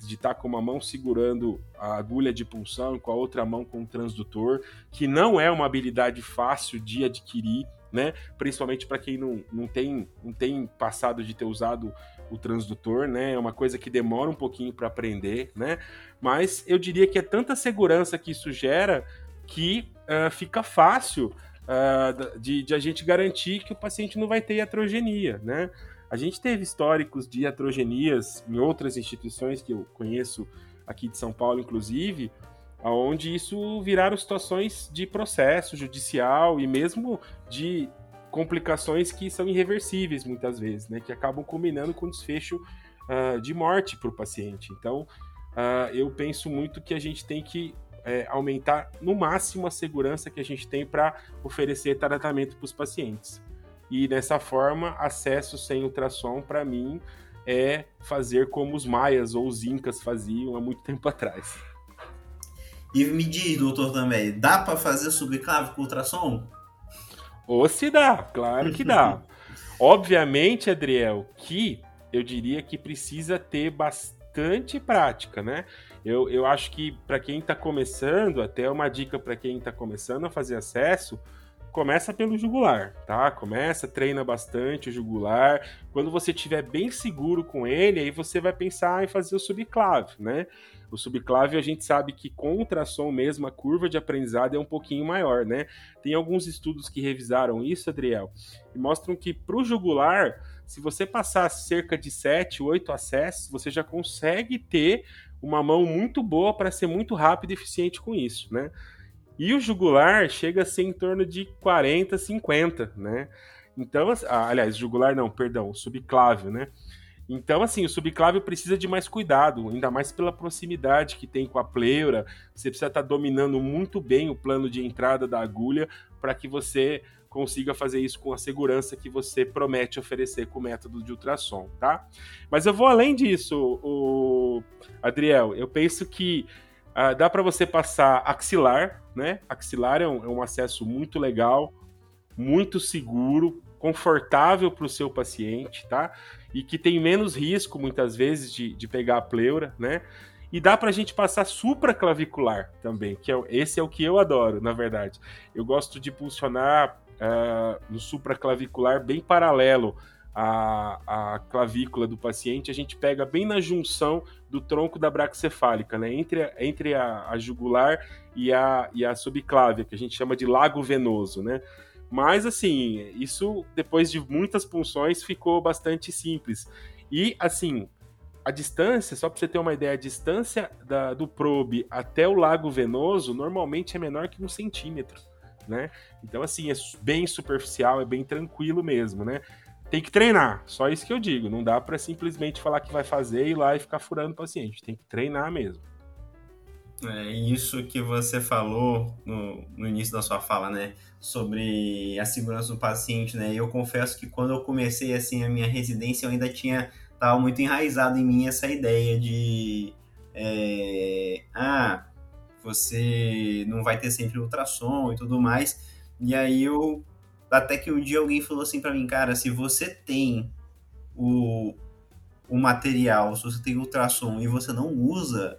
de 0.00 0.14
estar 0.14 0.34
tá 0.34 0.34
com 0.34 0.48
uma 0.48 0.62
mão 0.62 0.80
segurando 0.80 1.60
a 1.78 1.96
agulha 1.96 2.32
de 2.32 2.44
punção 2.44 2.96
e 2.96 3.00
com 3.00 3.10
a 3.10 3.14
outra 3.14 3.44
mão 3.44 3.64
com 3.64 3.82
o 3.82 3.86
transdutor, 3.86 4.62
que 4.90 5.06
não 5.06 5.40
é 5.40 5.50
uma 5.50 5.66
habilidade 5.66 6.22
fácil 6.22 6.80
de 6.80 7.04
adquirir, 7.04 7.66
né? 7.92 8.14
Principalmente 8.36 8.86
para 8.86 8.98
quem 8.98 9.18
não, 9.18 9.44
não, 9.52 9.66
tem, 9.66 10.08
não 10.22 10.32
tem 10.32 10.66
passado 10.78 11.22
de 11.22 11.34
ter 11.34 11.44
usado 11.44 11.92
o 12.30 12.38
transdutor, 12.38 13.08
né? 13.08 13.32
É 13.32 13.38
uma 13.38 13.52
coisa 13.52 13.78
que 13.78 13.90
demora 13.90 14.30
um 14.30 14.34
pouquinho 14.34 14.72
para 14.72 14.86
aprender, 14.86 15.50
né? 15.54 15.78
Mas 16.20 16.64
eu 16.66 16.78
diria 16.78 17.06
que 17.06 17.18
é 17.18 17.22
tanta 17.22 17.56
segurança 17.56 18.18
que 18.18 18.30
isso 18.30 18.52
gera 18.52 19.04
que 19.46 19.90
uh, 20.04 20.30
fica 20.30 20.62
fácil 20.62 21.34
uh, 21.64 22.38
de, 22.38 22.62
de 22.62 22.74
a 22.74 22.78
gente 22.78 23.04
garantir 23.04 23.64
que 23.64 23.72
o 23.72 23.76
paciente 23.76 24.18
não 24.18 24.28
vai 24.28 24.40
ter 24.40 24.56
iatrogenia, 24.56 25.40
né? 25.42 25.70
A 26.10 26.16
gente 26.16 26.40
teve 26.40 26.62
históricos 26.62 27.28
de 27.28 27.46
atrogenias 27.46 28.44
em 28.48 28.58
outras 28.58 28.96
instituições 28.96 29.60
que 29.62 29.72
eu 29.72 29.86
conheço 29.94 30.48
aqui 30.86 31.08
de 31.08 31.18
São 31.18 31.32
Paulo, 31.32 31.60
inclusive, 31.60 32.32
onde 32.82 33.34
isso 33.34 33.82
viraram 33.82 34.16
situações 34.16 34.90
de 34.92 35.06
processo 35.06 35.76
judicial 35.76 36.58
e 36.58 36.66
mesmo 36.66 37.20
de 37.48 37.88
complicações 38.30 39.10
que 39.10 39.30
são 39.30 39.48
irreversíveis 39.48 40.24
muitas 40.24 40.58
vezes, 40.58 40.88
né, 40.88 41.00
que 41.00 41.12
acabam 41.12 41.44
combinando 41.44 41.92
com 41.92 42.08
desfecho 42.08 42.56
uh, 42.56 43.40
de 43.40 43.52
morte 43.52 43.96
para 43.96 44.08
o 44.08 44.12
paciente. 44.12 44.72
Então, 44.72 45.06
uh, 45.52 45.94
eu 45.94 46.10
penso 46.10 46.48
muito 46.48 46.80
que 46.80 46.94
a 46.94 46.98
gente 46.98 47.24
tem 47.24 47.42
que 47.42 47.74
é, 48.04 48.26
aumentar 48.30 48.90
no 49.02 49.14
máximo 49.14 49.66
a 49.66 49.70
segurança 49.70 50.30
que 50.30 50.40
a 50.40 50.44
gente 50.44 50.66
tem 50.66 50.86
para 50.86 51.14
oferecer 51.44 51.98
tratamento 51.98 52.56
para 52.56 52.64
os 52.64 52.72
pacientes. 52.72 53.42
E 53.90 54.06
dessa 54.06 54.38
forma, 54.38 54.90
acesso 54.98 55.56
sem 55.56 55.82
ultrassom, 55.82 56.42
para 56.42 56.64
mim, 56.64 57.00
é 57.46 57.84
fazer 58.00 58.50
como 58.50 58.76
os 58.76 58.84
maias 58.84 59.34
ou 59.34 59.46
os 59.46 59.64
incas 59.64 60.02
faziam 60.02 60.56
há 60.56 60.60
muito 60.60 60.82
tempo 60.84 61.08
atrás. 61.08 61.58
E 62.94 63.04
me 63.04 63.24
diz, 63.24 63.58
doutor 63.58 63.92
também, 63.92 64.38
dá 64.38 64.58
para 64.58 64.76
fazer 64.76 65.10
subclave 65.10 65.74
com 65.74 65.82
ultrassom? 65.82 66.46
Ou 67.46 67.68
se 67.68 67.90
dá, 67.90 68.18
claro 68.18 68.72
que 68.72 68.84
dá. 68.84 69.22
Obviamente, 69.80 70.70
Adriel, 70.70 71.26
que 71.36 71.80
eu 72.12 72.22
diria 72.22 72.62
que 72.62 72.76
precisa 72.76 73.38
ter 73.38 73.70
bastante 73.70 74.80
prática, 74.80 75.42
né? 75.42 75.64
Eu, 76.04 76.28
eu 76.28 76.46
acho 76.46 76.70
que 76.70 76.92
para 77.06 77.20
quem 77.20 77.38
está 77.38 77.54
começando, 77.54 78.42
até 78.42 78.70
uma 78.70 78.88
dica 78.88 79.18
para 79.18 79.36
quem 79.36 79.58
está 79.58 79.70
começando 79.70 80.26
a 80.26 80.30
fazer 80.30 80.56
acesso, 80.56 81.18
começa 81.78 82.12
pelo 82.12 82.36
jugular, 82.36 82.92
tá? 83.06 83.30
Começa, 83.30 83.86
treina 83.86 84.24
bastante 84.24 84.88
o 84.88 84.92
jugular. 84.92 85.64
Quando 85.92 86.10
você 86.10 86.32
estiver 86.32 86.60
bem 86.60 86.90
seguro 86.90 87.44
com 87.44 87.68
ele, 87.68 88.00
aí 88.00 88.10
você 88.10 88.40
vai 88.40 88.52
pensar 88.52 89.04
em 89.04 89.06
fazer 89.06 89.36
o 89.36 89.38
subclave, 89.38 90.14
né? 90.18 90.48
O 90.90 90.96
subclave 90.96 91.56
a 91.56 91.60
gente 91.60 91.84
sabe 91.84 92.12
que 92.12 92.30
com 92.30 92.56
ultrassom 92.56 93.12
mesmo 93.12 93.46
a 93.46 93.52
curva 93.52 93.88
de 93.88 93.96
aprendizado 93.96 94.56
é 94.56 94.58
um 94.58 94.64
pouquinho 94.64 95.04
maior, 95.04 95.46
né? 95.46 95.66
Tem 96.02 96.14
alguns 96.14 96.48
estudos 96.48 96.88
que 96.88 97.00
revisaram 97.00 97.62
isso, 97.62 97.88
Adriel, 97.88 98.32
e 98.74 98.78
mostram 98.78 99.14
que 99.14 99.32
para 99.32 99.56
o 99.56 99.62
jugular, 99.62 100.42
se 100.66 100.80
você 100.80 101.06
passar 101.06 101.48
cerca 101.48 101.96
de 101.96 102.10
7, 102.10 102.60
8 102.60 102.90
acessos, 102.90 103.48
você 103.48 103.70
já 103.70 103.84
consegue 103.84 104.58
ter 104.58 105.04
uma 105.40 105.62
mão 105.62 105.86
muito 105.86 106.24
boa 106.24 106.52
para 106.52 106.72
ser 106.72 106.88
muito 106.88 107.14
rápido 107.14 107.52
e 107.52 107.54
eficiente 107.54 108.00
com 108.00 108.16
isso, 108.16 108.52
né? 108.52 108.68
E 109.38 109.54
o 109.54 109.60
jugular 109.60 110.28
chega 110.28 110.62
a 110.62 110.66
ser 110.66 110.82
em 110.82 110.92
torno 110.92 111.24
de 111.24 111.46
40, 111.60 112.18
50, 112.18 112.92
né? 112.96 113.28
Então, 113.76 114.12
ah, 114.28 114.48
aliás, 114.48 114.76
jugular 114.76 115.14
não, 115.14 115.30
perdão, 115.30 115.72
subclávio, 115.72 116.50
né? 116.50 116.68
Então, 117.28 117.62
assim, 117.62 117.84
o 117.84 117.88
subclávio 117.88 118.40
precisa 118.40 118.76
de 118.76 118.88
mais 118.88 119.06
cuidado, 119.06 119.68
ainda 119.68 119.90
mais 119.90 120.10
pela 120.10 120.32
proximidade 120.32 121.16
que 121.16 121.26
tem 121.26 121.46
com 121.46 121.58
a 121.58 121.64
pleura. 121.64 122.24
Você 122.54 122.70
precisa 122.70 122.86
estar 122.86 123.02
tá 123.02 123.06
dominando 123.06 123.60
muito 123.60 124.00
bem 124.00 124.30
o 124.30 124.34
plano 124.34 124.68
de 124.68 124.84
entrada 124.84 125.28
da 125.28 125.38
agulha 125.38 125.88
para 126.20 126.34
que 126.34 126.48
você 126.48 127.02
consiga 127.28 127.74
fazer 127.74 128.00
isso 128.00 128.18
com 128.18 128.32
a 128.32 128.38
segurança 128.38 128.96
que 128.96 129.10
você 129.10 129.44
promete 129.44 130.00
oferecer 130.00 130.46
com 130.46 130.58
o 130.58 130.62
método 130.62 131.02
de 131.02 131.12
ultrassom, 131.12 131.68
tá? 131.78 132.08
Mas 132.50 132.64
eu 132.64 132.72
vou 132.72 132.86
além 132.86 133.14
disso, 133.14 133.78
o 133.82 134.62
Adriel. 135.02 135.54
Eu 135.54 135.68
penso 135.68 136.08
que 136.08 136.46
Uh, 136.98 137.14
dá 137.14 137.30
para 137.30 137.42
você 137.42 137.64
passar 137.64 138.24
axilar, 138.26 139.00
né? 139.14 139.38
Axilar 139.48 140.02
é 140.02 140.08
um, 140.08 140.24
é 140.24 140.28
um 140.28 140.42
acesso 140.42 140.84
muito 140.84 141.20
legal, 141.20 141.72
muito 142.36 142.80
seguro, 142.80 143.62
confortável 143.78 144.68
para 144.68 144.84
o 144.84 144.88
seu 144.88 145.08
paciente, 145.08 145.86
tá? 145.86 146.12
E 146.52 146.60
que 146.60 146.76
tem 146.76 146.98
menos 146.98 147.36
risco, 147.36 147.78
muitas 147.78 148.16
vezes, 148.16 148.52
de, 148.52 148.74
de 148.74 148.88
pegar 148.88 149.18
a 149.18 149.22
pleura, 149.22 149.72
né? 149.78 150.02
E 150.52 150.60
dá 150.60 150.76
para 150.76 150.88
a 150.88 150.92
gente 150.92 151.14
passar 151.14 151.44
supraclavicular 151.44 152.72
também, 152.82 153.14
que 153.14 153.30
é, 153.30 153.40
esse 153.48 153.78
é 153.78 153.82
o 153.82 153.88
que 153.88 154.02
eu 154.02 154.18
adoro, 154.18 154.60
na 154.60 154.72
verdade. 154.72 155.20
Eu 155.54 155.64
gosto 155.64 156.00
de 156.00 156.10
pulsionar 156.10 157.00
uh, 157.20 157.80
no 157.88 158.00
supraclavicular 158.00 159.04
bem 159.04 159.20
paralelo 159.20 159.94
a, 160.34 161.34
a 161.34 161.38
clavícula 161.38 162.06
do 162.06 162.16
paciente, 162.16 162.70
a 162.70 162.74
gente 162.74 162.96
pega 162.96 163.26
bem 163.26 163.44
na 163.44 163.60
junção 163.60 164.22
do 164.48 164.60
tronco 164.60 164.98
da 164.98 165.10
braxcefálica, 165.10 165.98
né? 165.98 166.12
Entre, 166.12 166.52
entre 166.58 166.94
a, 166.94 167.28
a 167.28 167.38
jugular 167.38 167.98
e 168.36 168.52
a, 168.52 168.88
e 168.94 169.04
a 169.04 169.14
subclávia, 169.14 169.84
que 169.84 169.94
a 169.94 169.98
gente 169.98 170.16
chama 170.16 170.36
de 170.36 170.46
lago 170.46 170.82
venoso, 170.82 171.42
né? 171.42 171.60
Mas, 172.10 172.46
assim, 172.46 173.12
isso, 173.16 173.64
depois 173.74 174.10
de 174.10 174.20
muitas 174.20 174.64
punções, 174.64 175.22
ficou 175.22 175.60
bastante 175.60 176.10
simples. 176.10 176.66
E, 177.10 177.36
assim, 177.38 177.88
a 178.44 178.50
distância, 178.50 179.14
só 179.14 179.28
para 179.28 179.38
você 179.38 179.46
ter 179.46 179.58
uma 179.58 179.74
ideia, 179.74 179.92
a 179.92 179.96
distância 179.96 180.70
da, 180.86 181.12
do 181.12 181.28
probe 181.28 181.86
até 181.90 182.26
o 182.26 182.32
lago 182.32 182.70
venoso 182.70 183.34
normalmente 183.34 183.96
é 183.96 184.00
menor 184.00 184.28
que 184.28 184.42
um 184.42 184.48
centímetro, 184.48 185.20
né? 185.66 185.90
Então, 186.24 186.42
assim, 186.42 186.70
é 186.70 186.74
bem 187.02 187.26
superficial, 187.26 188.00
é 188.00 188.06
bem 188.06 188.24
tranquilo 188.24 188.82
mesmo, 188.82 189.22
né? 189.22 189.42
Tem 189.90 190.02
que 190.02 190.10
treinar, 190.10 190.62
só 190.66 190.88
isso 190.88 191.06
que 191.06 191.12
eu 191.12 191.18
digo. 191.18 191.48
Não 191.48 191.64
dá 191.64 191.80
para 191.80 191.96
simplesmente 191.96 192.60
falar 192.60 192.80
que 192.80 192.92
vai 192.92 193.04
fazer 193.04 193.46
e 193.46 193.50
ir 193.50 193.54
lá 193.54 193.74
e 193.74 193.78
ficar 193.78 193.98
furando 193.98 194.32
o 194.32 194.36
paciente. 194.36 194.82
Tem 194.82 194.94
que 194.94 195.04
treinar 195.04 195.50
mesmo. 195.50 195.82
É 197.06 197.30
isso 197.30 197.84
que 197.84 198.02
você 198.02 198.40
falou 198.40 199.14
no, 199.24 199.64
no 199.76 199.86
início 199.86 200.12
da 200.12 200.20
sua 200.20 200.40
fala, 200.40 200.68
né? 200.68 200.94
Sobre 201.20 202.18
a 202.18 202.24
segurança 202.24 202.72
do 202.72 202.78
paciente, 202.78 203.36
né? 203.36 203.54
Eu 203.54 203.68
confesso 203.68 204.18
que 204.18 204.26
quando 204.26 204.52
eu 204.52 204.60
comecei 204.62 205.14
assim 205.14 205.44
a 205.44 205.48
minha 205.48 205.66
residência, 205.66 206.26
eu 206.26 206.30
ainda 206.30 206.48
tinha 206.48 206.90
tava 207.18 207.40
muito 207.40 207.60
enraizado 207.60 208.18
em 208.18 208.24
mim 208.24 208.46
essa 208.46 208.66
ideia 208.66 209.18
de 209.18 209.92
é, 210.34 211.42
ah, 211.54 212.06
você 212.62 213.64
não 213.66 213.82
vai 213.82 213.98
ter 213.98 214.10
sempre 214.10 214.38
ultrassom 214.38 215.12
e 215.12 215.16
tudo 215.16 215.40
mais. 215.40 215.88
E 216.20 216.34
aí 216.34 216.64
eu 216.64 217.04
até 217.50 217.76
que 217.76 217.90
um 217.90 218.00
dia 218.00 218.18
alguém 218.18 218.40
falou 218.40 218.62
assim 218.62 218.80
para 218.80 218.92
mim, 218.92 219.06
cara, 219.06 219.34
se 219.34 219.50
você 219.50 219.88
tem 219.88 220.52
o, 221.16 221.74
o 222.48 222.58
material, 222.58 223.34
se 223.34 223.42
você 223.42 223.62
tem 223.62 223.76
ultrassom 223.76 224.40
e 224.40 224.46
você 224.46 224.72
não 224.72 224.88
usa, 224.88 225.58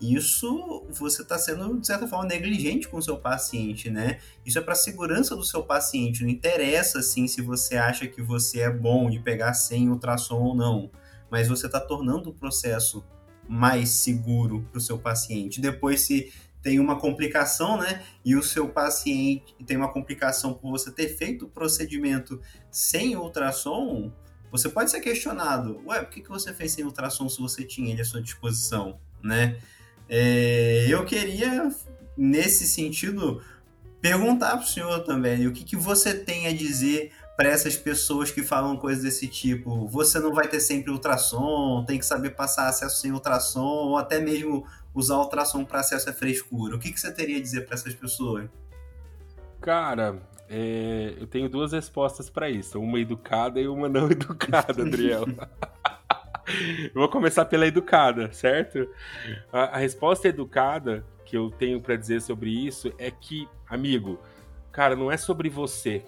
isso 0.00 0.86
você 0.88 1.20
está 1.22 1.38
sendo, 1.38 1.78
de 1.78 1.86
certa 1.86 2.08
forma, 2.08 2.26
negligente 2.26 2.88
com 2.88 2.96
o 2.96 3.02
seu 3.02 3.18
paciente, 3.18 3.90
né? 3.90 4.18
Isso 4.46 4.58
é 4.58 4.62
para 4.62 4.74
segurança 4.74 5.36
do 5.36 5.44
seu 5.44 5.62
paciente. 5.62 6.22
Não 6.22 6.30
interessa, 6.30 7.00
assim, 7.00 7.28
se 7.28 7.42
você 7.42 7.76
acha 7.76 8.06
que 8.06 8.22
você 8.22 8.60
é 8.60 8.70
bom 8.70 9.10
de 9.10 9.18
pegar 9.20 9.52
sem 9.52 9.90
ultrassom 9.90 10.40
ou 10.40 10.54
não. 10.54 10.90
Mas 11.30 11.48
você 11.48 11.66
está 11.66 11.78
tornando 11.78 12.30
o 12.30 12.34
processo 12.34 13.04
mais 13.46 13.90
seguro 13.90 14.66
para 14.70 14.78
o 14.78 14.80
seu 14.80 14.98
paciente. 14.98 15.60
Depois, 15.60 16.00
se 16.00 16.32
tem 16.62 16.78
uma 16.78 16.98
complicação, 16.98 17.78
né? 17.78 18.02
E 18.24 18.36
o 18.36 18.42
seu 18.42 18.68
paciente 18.68 19.54
tem 19.66 19.76
uma 19.76 19.92
complicação 19.92 20.52
por 20.52 20.70
você 20.70 20.90
ter 20.90 21.08
feito 21.08 21.46
o 21.46 21.48
procedimento 21.48 22.40
sem 22.70 23.16
ultrassom, 23.16 24.12
você 24.50 24.68
pode 24.68 24.90
ser 24.90 25.00
questionado. 25.00 25.80
Ué, 25.86 26.00
por 26.00 26.10
que, 26.10 26.20
que 26.20 26.28
você 26.28 26.52
fez 26.52 26.72
sem 26.72 26.84
ultrassom 26.84 27.28
se 27.28 27.40
você 27.40 27.62
tinha 27.64 27.92
ele 27.92 28.02
à 28.02 28.04
sua 28.04 28.20
disposição, 28.20 28.98
né? 29.22 29.58
É, 30.08 30.86
eu 30.88 31.04
queria, 31.04 31.70
nesse 32.16 32.66
sentido, 32.66 33.40
perguntar 34.00 34.56
para 34.56 34.64
o 34.64 34.66
senhor 34.66 35.04
também 35.04 35.46
o 35.46 35.52
que, 35.52 35.62
que 35.62 35.76
você 35.76 36.12
tem 36.12 36.48
a 36.48 36.52
dizer 36.52 37.12
para 37.36 37.48
essas 37.48 37.76
pessoas 37.76 38.30
que 38.30 38.42
falam 38.42 38.76
coisas 38.76 39.04
desse 39.04 39.28
tipo. 39.28 39.86
Você 39.88 40.18
não 40.18 40.34
vai 40.34 40.48
ter 40.48 40.60
sempre 40.60 40.90
ultrassom, 40.90 41.84
tem 41.86 41.98
que 41.98 42.04
saber 42.04 42.30
passar 42.30 42.68
acesso 42.68 43.00
sem 43.00 43.12
ultrassom, 43.12 43.60
ou 43.60 43.96
até 43.96 44.20
mesmo 44.20 44.66
usar 44.94 45.18
ultrassom 45.18 45.64
para 45.64 45.80
acesso 45.80 46.10
à 46.10 46.12
frescura. 46.12 46.76
O 46.76 46.78
que, 46.78 46.92
que 46.92 47.00
você 47.00 47.12
teria 47.12 47.36
a 47.36 47.40
dizer 47.40 47.66
para 47.66 47.74
essas 47.74 47.94
pessoas? 47.94 48.48
Cara, 49.60 50.20
é, 50.48 51.14
eu 51.18 51.26
tenho 51.26 51.48
duas 51.48 51.72
respostas 51.72 52.28
para 52.28 52.50
isso, 52.50 52.80
uma 52.80 52.98
educada 52.98 53.60
e 53.60 53.68
uma 53.68 53.88
não 53.88 54.08
educada, 54.10 54.82
Adriel. 54.82 55.26
Eu 56.92 56.94
vou 56.94 57.08
começar 57.08 57.44
pela 57.44 57.64
educada, 57.64 58.32
certo? 58.32 58.88
A, 59.52 59.76
a 59.76 59.76
resposta 59.76 60.26
educada 60.26 61.04
que 61.24 61.36
eu 61.36 61.48
tenho 61.48 61.80
para 61.80 61.94
dizer 61.94 62.20
sobre 62.20 62.50
isso 62.50 62.92
é 62.98 63.08
que, 63.08 63.48
amigo, 63.68 64.18
cara, 64.72 64.96
não 64.96 65.12
é 65.12 65.16
sobre 65.16 65.48
você. 65.48 66.02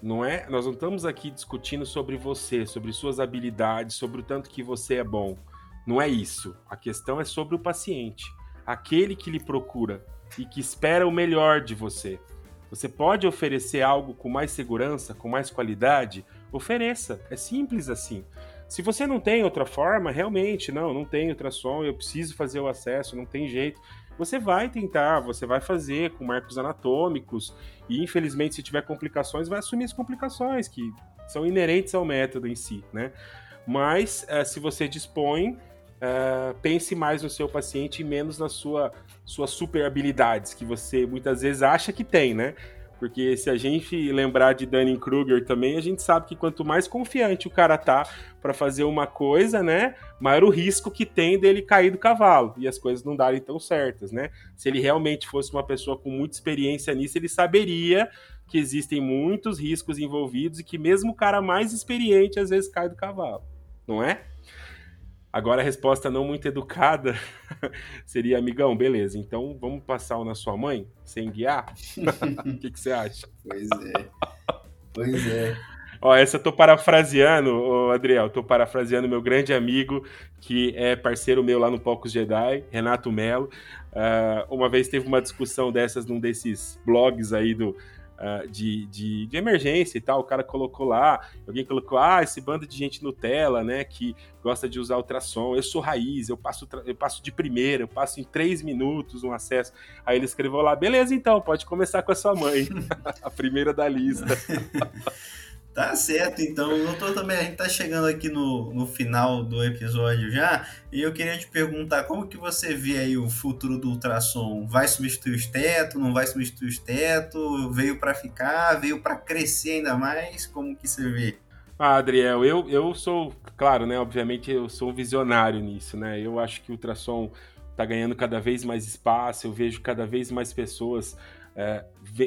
Não 0.00 0.24
é, 0.24 0.48
nós 0.48 0.64
não 0.64 0.72
estamos 0.72 1.04
aqui 1.04 1.30
discutindo 1.30 1.84
sobre 1.84 2.16
você, 2.16 2.64
sobre 2.64 2.90
suas 2.92 3.20
habilidades, 3.20 3.96
sobre 3.96 4.20
o 4.20 4.24
tanto 4.24 4.48
que 4.48 4.62
você 4.62 4.94
é 4.94 5.04
bom. 5.04 5.36
Não 5.86 6.02
é 6.02 6.08
isso. 6.08 6.56
A 6.68 6.76
questão 6.76 7.20
é 7.20 7.24
sobre 7.24 7.54
o 7.54 7.58
paciente, 7.58 8.24
aquele 8.66 9.14
que 9.14 9.30
lhe 9.30 9.38
procura 9.38 10.04
e 10.36 10.44
que 10.44 10.60
espera 10.60 11.06
o 11.06 11.12
melhor 11.12 11.60
de 11.60 11.74
você. 11.74 12.18
Você 12.68 12.88
pode 12.88 13.26
oferecer 13.26 13.82
algo 13.82 14.12
com 14.12 14.28
mais 14.28 14.50
segurança, 14.50 15.14
com 15.14 15.28
mais 15.28 15.50
qualidade? 15.50 16.26
Ofereça. 16.50 17.24
É 17.30 17.36
simples 17.36 17.88
assim. 17.88 18.24
Se 18.68 18.82
você 18.82 19.06
não 19.06 19.20
tem 19.20 19.44
outra 19.44 19.64
forma, 19.64 20.10
realmente, 20.10 20.72
não, 20.72 20.92
não 20.92 21.04
tem 21.04 21.28
ultrassom, 21.28 21.84
eu 21.84 21.94
preciso 21.94 22.34
fazer 22.34 22.58
o 22.58 22.66
acesso, 22.66 23.14
não 23.14 23.24
tem 23.24 23.46
jeito. 23.46 23.80
Você 24.18 24.38
vai 24.38 24.68
tentar, 24.68 25.20
você 25.20 25.46
vai 25.46 25.60
fazer 25.60 26.10
com 26.12 26.24
marcos 26.24 26.58
anatômicos 26.58 27.54
e, 27.88 28.02
infelizmente, 28.02 28.56
se 28.56 28.62
tiver 28.62 28.82
complicações, 28.82 29.48
vai 29.48 29.60
assumir 29.60 29.84
as 29.84 29.92
complicações 29.92 30.66
que 30.66 30.92
são 31.28 31.46
inerentes 31.46 31.94
ao 31.94 32.04
método 32.04 32.48
em 32.48 32.56
si, 32.56 32.84
né? 32.92 33.12
Mas, 33.66 34.24
é, 34.28 34.44
se 34.44 34.58
você 34.58 34.88
dispõe, 34.88 35.56
é, 36.00 36.54
pense 36.60 36.94
mais 36.94 37.22
no 37.22 37.30
seu 37.30 37.48
paciente 37.48 38.02
e 38.02 38.04
menos 38.04 38.38
nas 38.38 38.52
sua, 38.52 38.92
suas 39.24 39.50
super 39.50 39.84
habilidades, 39.84 40.54
que 40.54 40.64
você 40.64 41.06
muitas 41.06 41.42
vezes 41.42 41.62
acha 41.62 41.92
que 41.92 42.04
tem, 42.04 42.34
né? 42.34 42.54
Porque 42.98 43.36
se 43.36 43.50
a 43.50 43.56
gente 43.56 44.10
lembrar 44.10 44.54
de 44.54 44.64
Dunning-Kruger 44.64 45.44
também, 45.44 45.76
a 45.76 45.82
gente 45.82 46.02
sabe 46.02 46.26
que 46.26 46.36
quanto 46.36 46.64
mais 46.64 46.88
confiante 46.88 47.46
o 47.46 47.50
cara 47.50 47.76
tá 47.76 48.08
para 48.40 48.54
fazer 48.54 48.84
uma 48.84 49.06
coisa, 49.06 49.62
né, 49.62 49.94
maior 50.18 50.44
o 50.44 50.50
risco 50.50 50.90
que 50.90 51.04
tem 51.04 51.38
dele 51.38 51.60
cair 51.60 51.90
do 51.90 51.98
cavalo 51.98 52.54
e 52.56 52.66
as 52.66 52.78
coisas 52.78 53.04
não 53.04 53.14
darem 53.14 53.40
tão 53.40 53.58
certas, 53.58 54.12
né? 54.12 54.30
Se 54.56 54.68
ele 54.68 54.80
realmente 54.80 55.28
fosse 55.28 55.52
uma 55.52 55.62
pessoa 55.62 55.98
com 55.98 56.10
muita 56.10 56.36
experiência 56.36 56.94
nisso, 56.94 57.18
ele 57.18 57.28
saberia 57.28 58.08
que 58.48 58.58
existem 58.58 59.00
muitos 59.00 59.58
riscos 59.58 59.98
envolvidos 59.98 60.60
e 60.60 60.64
que 60.64 60.78
mesmo 60.78 61.10
o 61.10 61.14
cara 61.14 61.42
mais 61.42 61.72
experiente 61.72 62.38
às 62.38 62.48
vezes 62.48 62.70
cai 62.70 62.88
do 62.88 62.96
cavalo, 62.96 63.42
não 63.86 64.02
é? 64.02 64.22
Agora 65.36 65.60
a 65.60 65.64
resposta 65.64 66.08
não 66.08 66.24
muito 66.24 66.48
educada 66.48 67.14
seria, 68.06 68.38
amigão, 68.38 68.74
beleza, 68.74 69.18
então 69.18 69.54
vamos 69.60 69.84
passar 69.84 70.16
o 70.16 70.24
na 70.24 70.34
sua 70.34 70.56
mãe, 70.56 70.88
sem 71.04 71.30
guiar? 71.30 71.74
O 72.46 72.56
que, 72.56 72.70
que, 72.70 72.80
você 72.80 72.90
acha? 72.90 73.28
Pois 73.46 73.68
é. 73.70 74.08
Pois 74.94 75.26
é. 75.26 75.54
Ó, 76.00 76.16
essa 76.16 76.38
eu 76.38 76.42
tô 76.42 76.50
parafraseando, 76.50 77.50
ô 77.50 77.90
Adriel, 77.90 78.30
tô 78.30 78.42
parafraseando 78.42 79.06
meu 79.06 79.20
grande 79.20 79.52
amigo, 79.52 80.06
que 80.40 80.74
é 80.74 80.96
parceiro 80.96 81.44
meu 81.44 81.58
lá 81.58 81.70
no 81.70 81.78
Pocos 81.78 82.12
Jedi, 82.12 82.64
Renato 82.70 83.12
Melo. 83.12 83.50
Uh, 83.92 84.54
uma 84.54 84.70
vez 84.70 84.88
teve 84.88 85.06
uma 85.06 85.20
discussão 85.20 85.70
dessas 85.70 86.06
num 86.06 86.18
desses 86.18 86.80
blogs 86.82 87.34
aí 87.34 87.52
do, 87.52 87.76
uh, 88.18 88.48
de, 88.48 88.86
de, 88.86 89.26
de, 89.26 89.36
emergência 89.36 89.98
e 89.98 90.00
tal, 90.00 90.20
o 90.20 90.24
cara 90.24 90.42
colocou 90.42 90.86
lá, 90.86 91.20
alguém 91.46 91.64
colocou, 91.64 91.98
ah, 91.98 92.22
esse 92.22 92.40
bando 92.40 92.66
de 92.66 92.76
gente 92.76 93.02
Nutella, 93.02 93.62
né, 93.62 93.84
que 93.84 94.16
gosta 94.42 94.68
de 94.68 94.78
usar 94.78 94.96
ultrassom, 94.96 95.56
eu 95.56 95.62
sou 95.62 95.80
raiz, 95.80 96.28
eu 96.28 96.36
passo, 96.36 96.68
eu 96.84 96.94
passo 96.94 97.22
de 97.22 97.32
primeira, 97.32 97.82
eu 97.82 97.88
passo 97.88 98.20
em 98.20 98.24
três 98.24 98.62
minutos 98.62 99.24
um 99.24 99.32
acesso. 99.32 99.72
Aí 100.04 100.16
ele 100.16 100.24
escreveu 100.24 100.60
lá, 100.60 100.76
beleza 100.76 101.14
então, 101.14 101.40
pode 101.40 101.66
começar 101.66 102.02
com 102.02 102.12
a 102.12 102.14
sua 102.14 102.34
mãe, 102.34 102.68
a 103.22 103.30
primeira 103.30 103.72
da 103.72 103.88
lista. 103.88 104.26
Tá 105.76 105.94
certo, 105.94 106.40
então. 106.40 106.70
Doutor, 106.86 107.12
também 107.12 107.36
a 107.36 107.42
gente 107.42 107.56
tá 107.56 107.68
chegando 107.68 108.06
aqui 108.06 108.30
no, 108.30 108.72
no 108.72 108.86
final 108.86 109.44
do 109.44 109.62
episódio 109.62 110.30
já, 110.30 110.66
e 110.90 111.02
eu 111.02 111.12
queria 111.12 111.36
te 111.36 111.46
perguntar 111.48 112.04
como 112.04 112.26
que 112.26 112.38
você 112.38 112.74
vê 112.74 112.96
aí 112.96 113.18
o 113.18 113.28
futuro 113.28 113.78
do 113.78 113.90
ultrassom? 113.90 114.66
Vai 114.66 114.88
substituir 114.88 115.32
o 115.32 115.36
esteto, 115.36 115.98
não 115.98 116.14
vai 116.14 116.26
substituir 116.26 116.68
o 116.68 116.70
esteto? 116.70 117.70
Veio 117.72 118.00
para 118.00 118.14
ficar, 118.14 118.80
veio 118.80 119.02
para 119.02 119.16
crescer 119.16 119.72
ainda 119.72 119.94
mais? 119.94 120.46
Como 120.46 120.74
que 120.74 120.88
você 120.88 121.10
vê? 121.10 121.36
Ah, 121.78 121.96
Adriel, 121.96 122.42
eu, 122.42 122.66
eu 122.70 122.94
sou, 122.94 123.34
claro, 123.54 123.84
né, 123.84 123.98
obviamente 123.98 124.50
eu 124.50 124.70
sou 124.70 124.88
um 124.88 124.94
visionário 124.94 125.60
nisso, 125.60 125.94
né, 125.94 126.18
eu 126.18 126.38
acho 126.38 126.62
que 126.62 126.70
o 126.70 126.72
ultrassom 126.72 127.30
tá 127.76 127.84
ganhando 127.84 128.16
cada 128.16 128.40
vez 128.40 128.64
mais 128.64 128.86
espaço, 128.86 129.46
eu 129.46 129.52
vejo 129.52 129.82
cada 129.82 130.06
vez 130.06 130.30
mais 130.30 130.54
pessoas 130.54 131.18
é, 131.56 131.84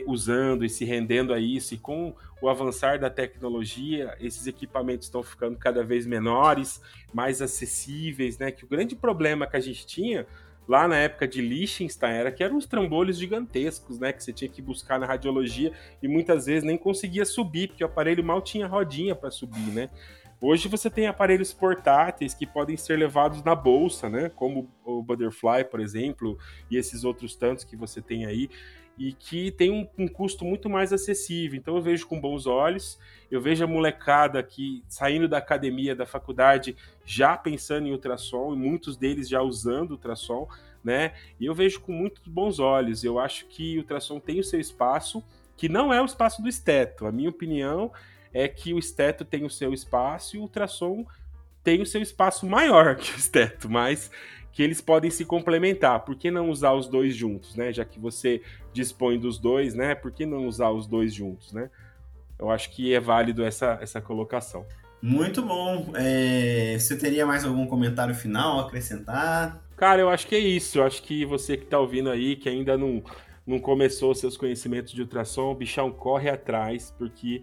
usando 0.07 0.65
e 0.65 0.69
se 0.69 0.83
rendendo 0.83 1.33
a 1.33 1.39
isso, 1.39 1.75
e 1.75 1.77
com 1.77 2.15
o 2.41 2.49
avançar 2.49 2.99
da 2.99 3.09
tecnologia, 3.09 4.15
esses 4.19 4.47
equipamentos 4.47 5.05
estão 5.05 5.21
ficando 5.21 5.57
cada 5.57 5.83
vez 5.83 6.05
menores, 6.07 6.81
mais 7.13 7.41
acessíveis, 7.41 8.39
né? 8.39 8.51
Que 8.51 8.65
o 8.65 8.67
grande 8.67 8.95
problema 8.95 9.45
que 9.45 9.55
a 9.55 9.59
gente 9.59 9.85
tinha 9.85 10.25
lá 10.67 10.87
na 10.87 10.97
época 10.97 11.27
de 11.27 11.41
Liechtenstein 11.41 12.13
era 12.13 12.31
que 12.31 12.43
eram 12.43 12.57
os 12.57 12.65
trambolhos 12.65 13.17
gigantescos, 13.17 13.99
né? 13.99 14.11
Que 14.11 14.23
você 14.23 14.33
tinha 14.33 14.49
que 14.49 14.61
buscar 14.61 14.99
na 14.99 15.05
radiologia 15.05 15.73
e 16.01 16.07
muitas 16.07 16.47
vezes 16.47 16.63
nem 16.63 16.77
conseguia 16.77 17.25
subir, 17.25 17.67
porque 17.67 17.83
o 17.83 17.87
aparelho 17.87 18.23
mal 18.23 18.41
tinha 18.41 18.67
rodinha 18.67 19.13
para 19.15 19.29
subir, 19.29 19.71
né? 19.71 19.89
Hoje 20.41 20.69
você 20.69 20.89
tem 20.89 21.05
aparelhos 21.05 21.51
portáteis 21.51 22.33
que 22.33 22.47
podem 22.47 22.77
ser 22.77 22.97
levados 22.97 23.43
na 23.43 23.53
bolsa, 23.53 24.07
né? 24.07 24.29
Como 24.29 24.71
o 24.85 25.03
Butterfly, 25.03 25.65
por 25.65 25.81
exemplo, 25.81 26.37
e 26.71 26.77
esses 26.77 27.03
outros 27.03 27.35
tantos 27.35 27.65
que 27.65 27.75
você 27.75 28.01
tem 28.01 28.25
aí 28.25 28.49
e 28.99 29.13
que 29.13 29.49
tem 29.51 29.71
um, 29.71 29.87
um, 29.97 30.09
custo 30.09 30.43
muito 30.43 30.69
mais 30.69 30.91
acessível. 30.91 31.57
Então 31.57 31.77
eu 31.77 31.81
vejo 31.81 32.05
com 32.05 32.19
bons 32.19 32.45
olhos, 32.45 32.99
eu 33.31 33.39
vejo 33.39 33.63
a 33.63 33.67
molecada 33.67 34.43
que 34.43 34.83
saindo 34.89 35.25
da 35.25 35.37
academia, 35.37 35.95
da 35.95 36.05
faculdade, 36.05 36.75
já 37.05 37.37
pensando 37.37 37.87
em 37.87 37.93
ultrassom, 37.93 38.53
e 38.53 38.57
muitos 38.57 38.97
deles 38.97 39.29
já 39.29 39.41
usando 39.41 39.91
ultrassom, 39.91 40.49
né? 40.83 41.13
E 41.39 41.45
eu 41.45 41.55
vejo 41.55 41.79
com 41.79 41.93
muitos 41.93 42.27
bons 42.27 42.59
olhos. 42.59 43.05
Eu 43.05 43.17
acho 43.17 43.45
que 43.45 43.77
o 43.77 43.79
ultrassom 43.79 44.19
tem 44.19 44.41
o 44.41 44.43
seu 44.43 44.59
espaço, 44.59 45.23
que 45.55 45.69
não 45.69 45.93
é 45.93 46.01
o 46.01 46.05
espaço 46.05 46.41
do 46.41 46.49
esteto. 46.49 47.05
A 47.05 47.11
minha 47.11 47.29
opinião 47.29 47.93
é 48.33 48.49
que 48.49 48.73
o 48.73 48.79
esteto 48.79 49.23
tem 49.23 49.45
o 49.45 49.49
seu 49.49 49.73
espaço 49.73 50.35
e 50.35 50.39
o 50.39 50.41
ultrassom 50.41 51.05
tem 51.63 51.81
o 51.81 51.85
seu 51.85 52.01
espaço 52.01 52.45
maior 52.45 52.95
que 52.97 53.13
o 53.13 53.15
esteto, 53.15 53.69
mas 53.69 54.11
que 54.51 54.63
eles 54.63 54.81
podem 54.81 55.11
se 55.11 55.25
complementar. 55.25 56.01
Por 56.01 56.15
que 56.15 56.31
não 56.31 56.49
usar 56.49 56.73
os 56.73 56.87
dois 56.87 57.15
juntos, 57.15 57.55
né? 57.55 57.71
Já 57.71 57.85
que 57.85 57.99
você 57.99 58.41
dispõe 58.73 59.19
dos 59.19 59.37
dois, 59.37 59.73
né? 59.73 59.95
Por 59.95 60.11
que 60.11 60.25
não 60.25 60.47
usar 60.47 60.71
os 60.71 60.87
dois 60.87 61.13
juntos, 61.13 61.53
né? 61.53 61.69
Eu 62.37 62.49
acho 62.49 62.71
que 62.71 62.93
é 62.93 62.99
válido 62.99 63.43
essa, 63.43 63.77
essa 63.81 63.99
colocação. 63.99 64.65
Muito 65.01 65.41
bom. 65.41 65.91
É, 65.95 66.77
você 66.77 66.97
teria 66.97 67.25
mais 67.25 67.45
algum 67.45 67.65
comentário 67.65 68.13
final 68.13 68.59
a 68.59 68.63
acrescentar? 68.63 69.61
Cara, 69.75 70.01
eu 70.01 70.09
acho 70.09 70.27
que 70.27 70.35
é 70.35 70.39
isso. 70.39 70.79
Eu 70.79 70.83
acho 70.83 71.03
que 71.03 71.25
você 71.25 71.55
que 71.55 71.63
está 71.63 71.79
ouvindo 71.79 72.09
aí, 72.09 72.35
que 72.35 72.49
ainda 72.49 72.77
não, 72.77 73.01
não 73.47 73.59
começou 73.59 74.13
seus 74.13 74.35
conhecimentos 74.35 74.91
de 74.91 75.01
ultrassom, 75.01 75.55
bichão, 75.55 75.91
corre 75.91 76.29
atrás, 76.29 76.93
porque 76.97 77.41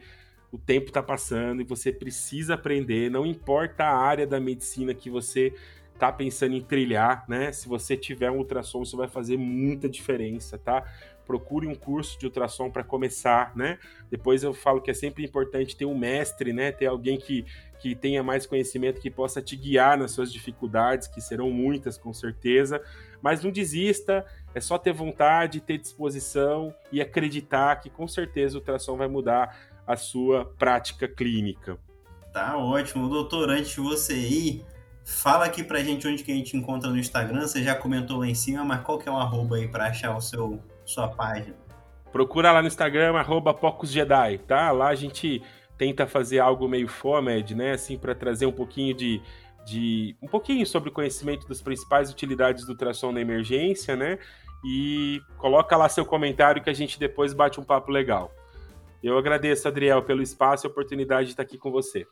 o 0.52 0.58
tempo 0.58 0.88
está 0.88 1.02
passando 1.02 1.60
e 1.60 1.64
você 1.64 1.92
precisa 1.92 2.54
aprender. 2.54 3.10
Não 3.10 3.26
importa 3.26 3.84
a 3.84 3.96
área 3.96 4.26
da 4.26 4.38
medicina 4.38 4.94
que 4.94 5.10
você 5.10 5.54
está 5.96 6.12
pensando 6.12 6.54
em 6.54 6.62
trilhar, 6.62 7.24
né? 7.28 7.50
Se 7.52 7.68
você 7.68 7.96
tiver 7.96 8.30
um 8.30 8.38
ultrassom, 8.38 8.82
isso 8.82 8.96
vai 8.96 9.08
fazer 9.08 9.36
muita 9.36 9.88
diferença, 9.88 10.56
tá? 10.56 10.84
procure 11.26 11.66
um 11.66 11.74
curso 11.74 12.18
de 12.18 12.26
ultrassom 12.26 12.70
para 12.70 12.84
começar, 12.84 13.54
né? 13.56 13.78
Depois 14.08 14.44
eu 14.44 14.54
falo 14.54 14.80
que 14.80 14.90
é 14.90 14.94
sempre 14.94 15.24
importante 15.24 15.76
ter 15.76 15.84
um 15.84 15.98
mestre, 15.98 16.52
né? 16.52 16.70
Ter 16.70 16.86
alguém 16.86 17.18
que, 17.18 17.44
que 17.80 17.94
tenha 17.94 18.22
mais 18.22 18.46
conhecimento, 18.46 19.00
que 19.00 19.10
possa 19.10 19.42
te 19.42 19.56
guiar 19.56 19.98
nas 19.98 20.12
suas 20.12 20.32
dificuldades, 20.32 21.08
que 21.08 21.20
serão 21.20 21.50
muitas 21.50 21.98
com 21.98 22.14
certeza. 22.14 22.80
Mas 23.20 23.42
não 23.42 23.50
desista, 23.50 24.24
é 24.54 24.60
só 24.60 24.78
ter 24.78 24.92
vontade, 24.92 25.60
ter 25.60 25.78
disposição 25.78 26.72
e 26.92 27.00
acreditar 27.00 27.76
que 27.80 27.90
com 27.90 28.06
certeza 28.06 28.56
o 28.56 28.60
ultrassom 28.60 28.96
vai 28.96 29.08
mudar 29.08 29.58
a 29.84 29.96
sua 29.96 30.44
prática 30.44 31.08
clínica. 31.08 31.78
Tá 32.32 32.56
ótimo. 32.56 33.08
Doutor, 33.08 33.50
antes 33.50 33.70
de 33.70 33.80
você 33.80 34.14
ir, 34.14 34.64
fala 35.06 35.44
aqui 35.44 35.62
pra 35.62 35.78
gente 35.78 36.06
onde 36.08 36.24
que 36.24 36.32
a 36.32 36.34
gente 36.34 36.56
encontra 36.56 36.90
no 36.90 36.98
Instagram. 36.98 37.46
Você 37.46 37.62
já 37.62 37.76
comentou 37.76 38.18
lá 38.18 38.26
em 38.26 38.34
cima, 38.34 38.64
mas 38.64 38.80
qual 38.82 38.98
que 38.98 39.08
é 39.08 39.12
o 39.12 39.16
arroba 39.16 39.56
aí 39.56 39.68
para 39.68 39.86
achar 39.86 40.14
o 40.16 40.20
seu 40.20 40.60
sua 40.84 41.08
página? 41.08 41.54
Procura 42.12 42.50
lá 42.50 42.60
no 42.60 42.68
Instagram, 42.68 43.16
arroba 43.16 43.56
tá? 44.46 44.72
Lá 44.72 44.88
a 44.88 44.94
gente 44.94 45.42
tenta 45.78 46.06
fazer 46.06 46.40
algo 46.40 46.68
meio 46.68 46.88
fomed, 46.88 47.54
né? 47.54 47.72
Assim, 47.72 47.96
para 47.96 48.14
trazer 48.14 48.46
um 48.46 48.52
pouquinho 48.52 48.94
de, 48.94 49.22
de. 49.64 50.16
um 50.20 50.26
pouquinho 50.26 50.66
sobre 50.66 50.88
o 50.88 50.92
conhecimento 50.92 51.46
das 51.46 51.62
principais 51.62 52.10
utilidades 52.10 52.64
do 52.64 52.72
ultrassom 52.72 53.12
na 53.12 53.20
emergência, 53.20 53.94
né? 53.94 54.18
E 54.64 55.20
coloca 55.36 55.76
lá 55.76 55.88
seu 55.88 56.04
comentário 56.04 56.62
que 56.62 56.70
a 56.70 56.74
gente 56.74 56.98
depois 56.98 57.32
bate 57.32 57.60
um 57.60 57.64
papo 57.64 57.92
legal. 57.92 58.32
Eu 59.02 59.16
agradeço, 59.18 59.68
Adriel, 59.68 60.02
pelo 60.02 60.22
espaço 60.22 60.66
e 60.66 60.68
oportunidade 60.68 61.26
de 61.26 61.32
estar 61.32 61.42
aqui 61.42 61.58
com 61.58 61.70
você. 61.70 62.06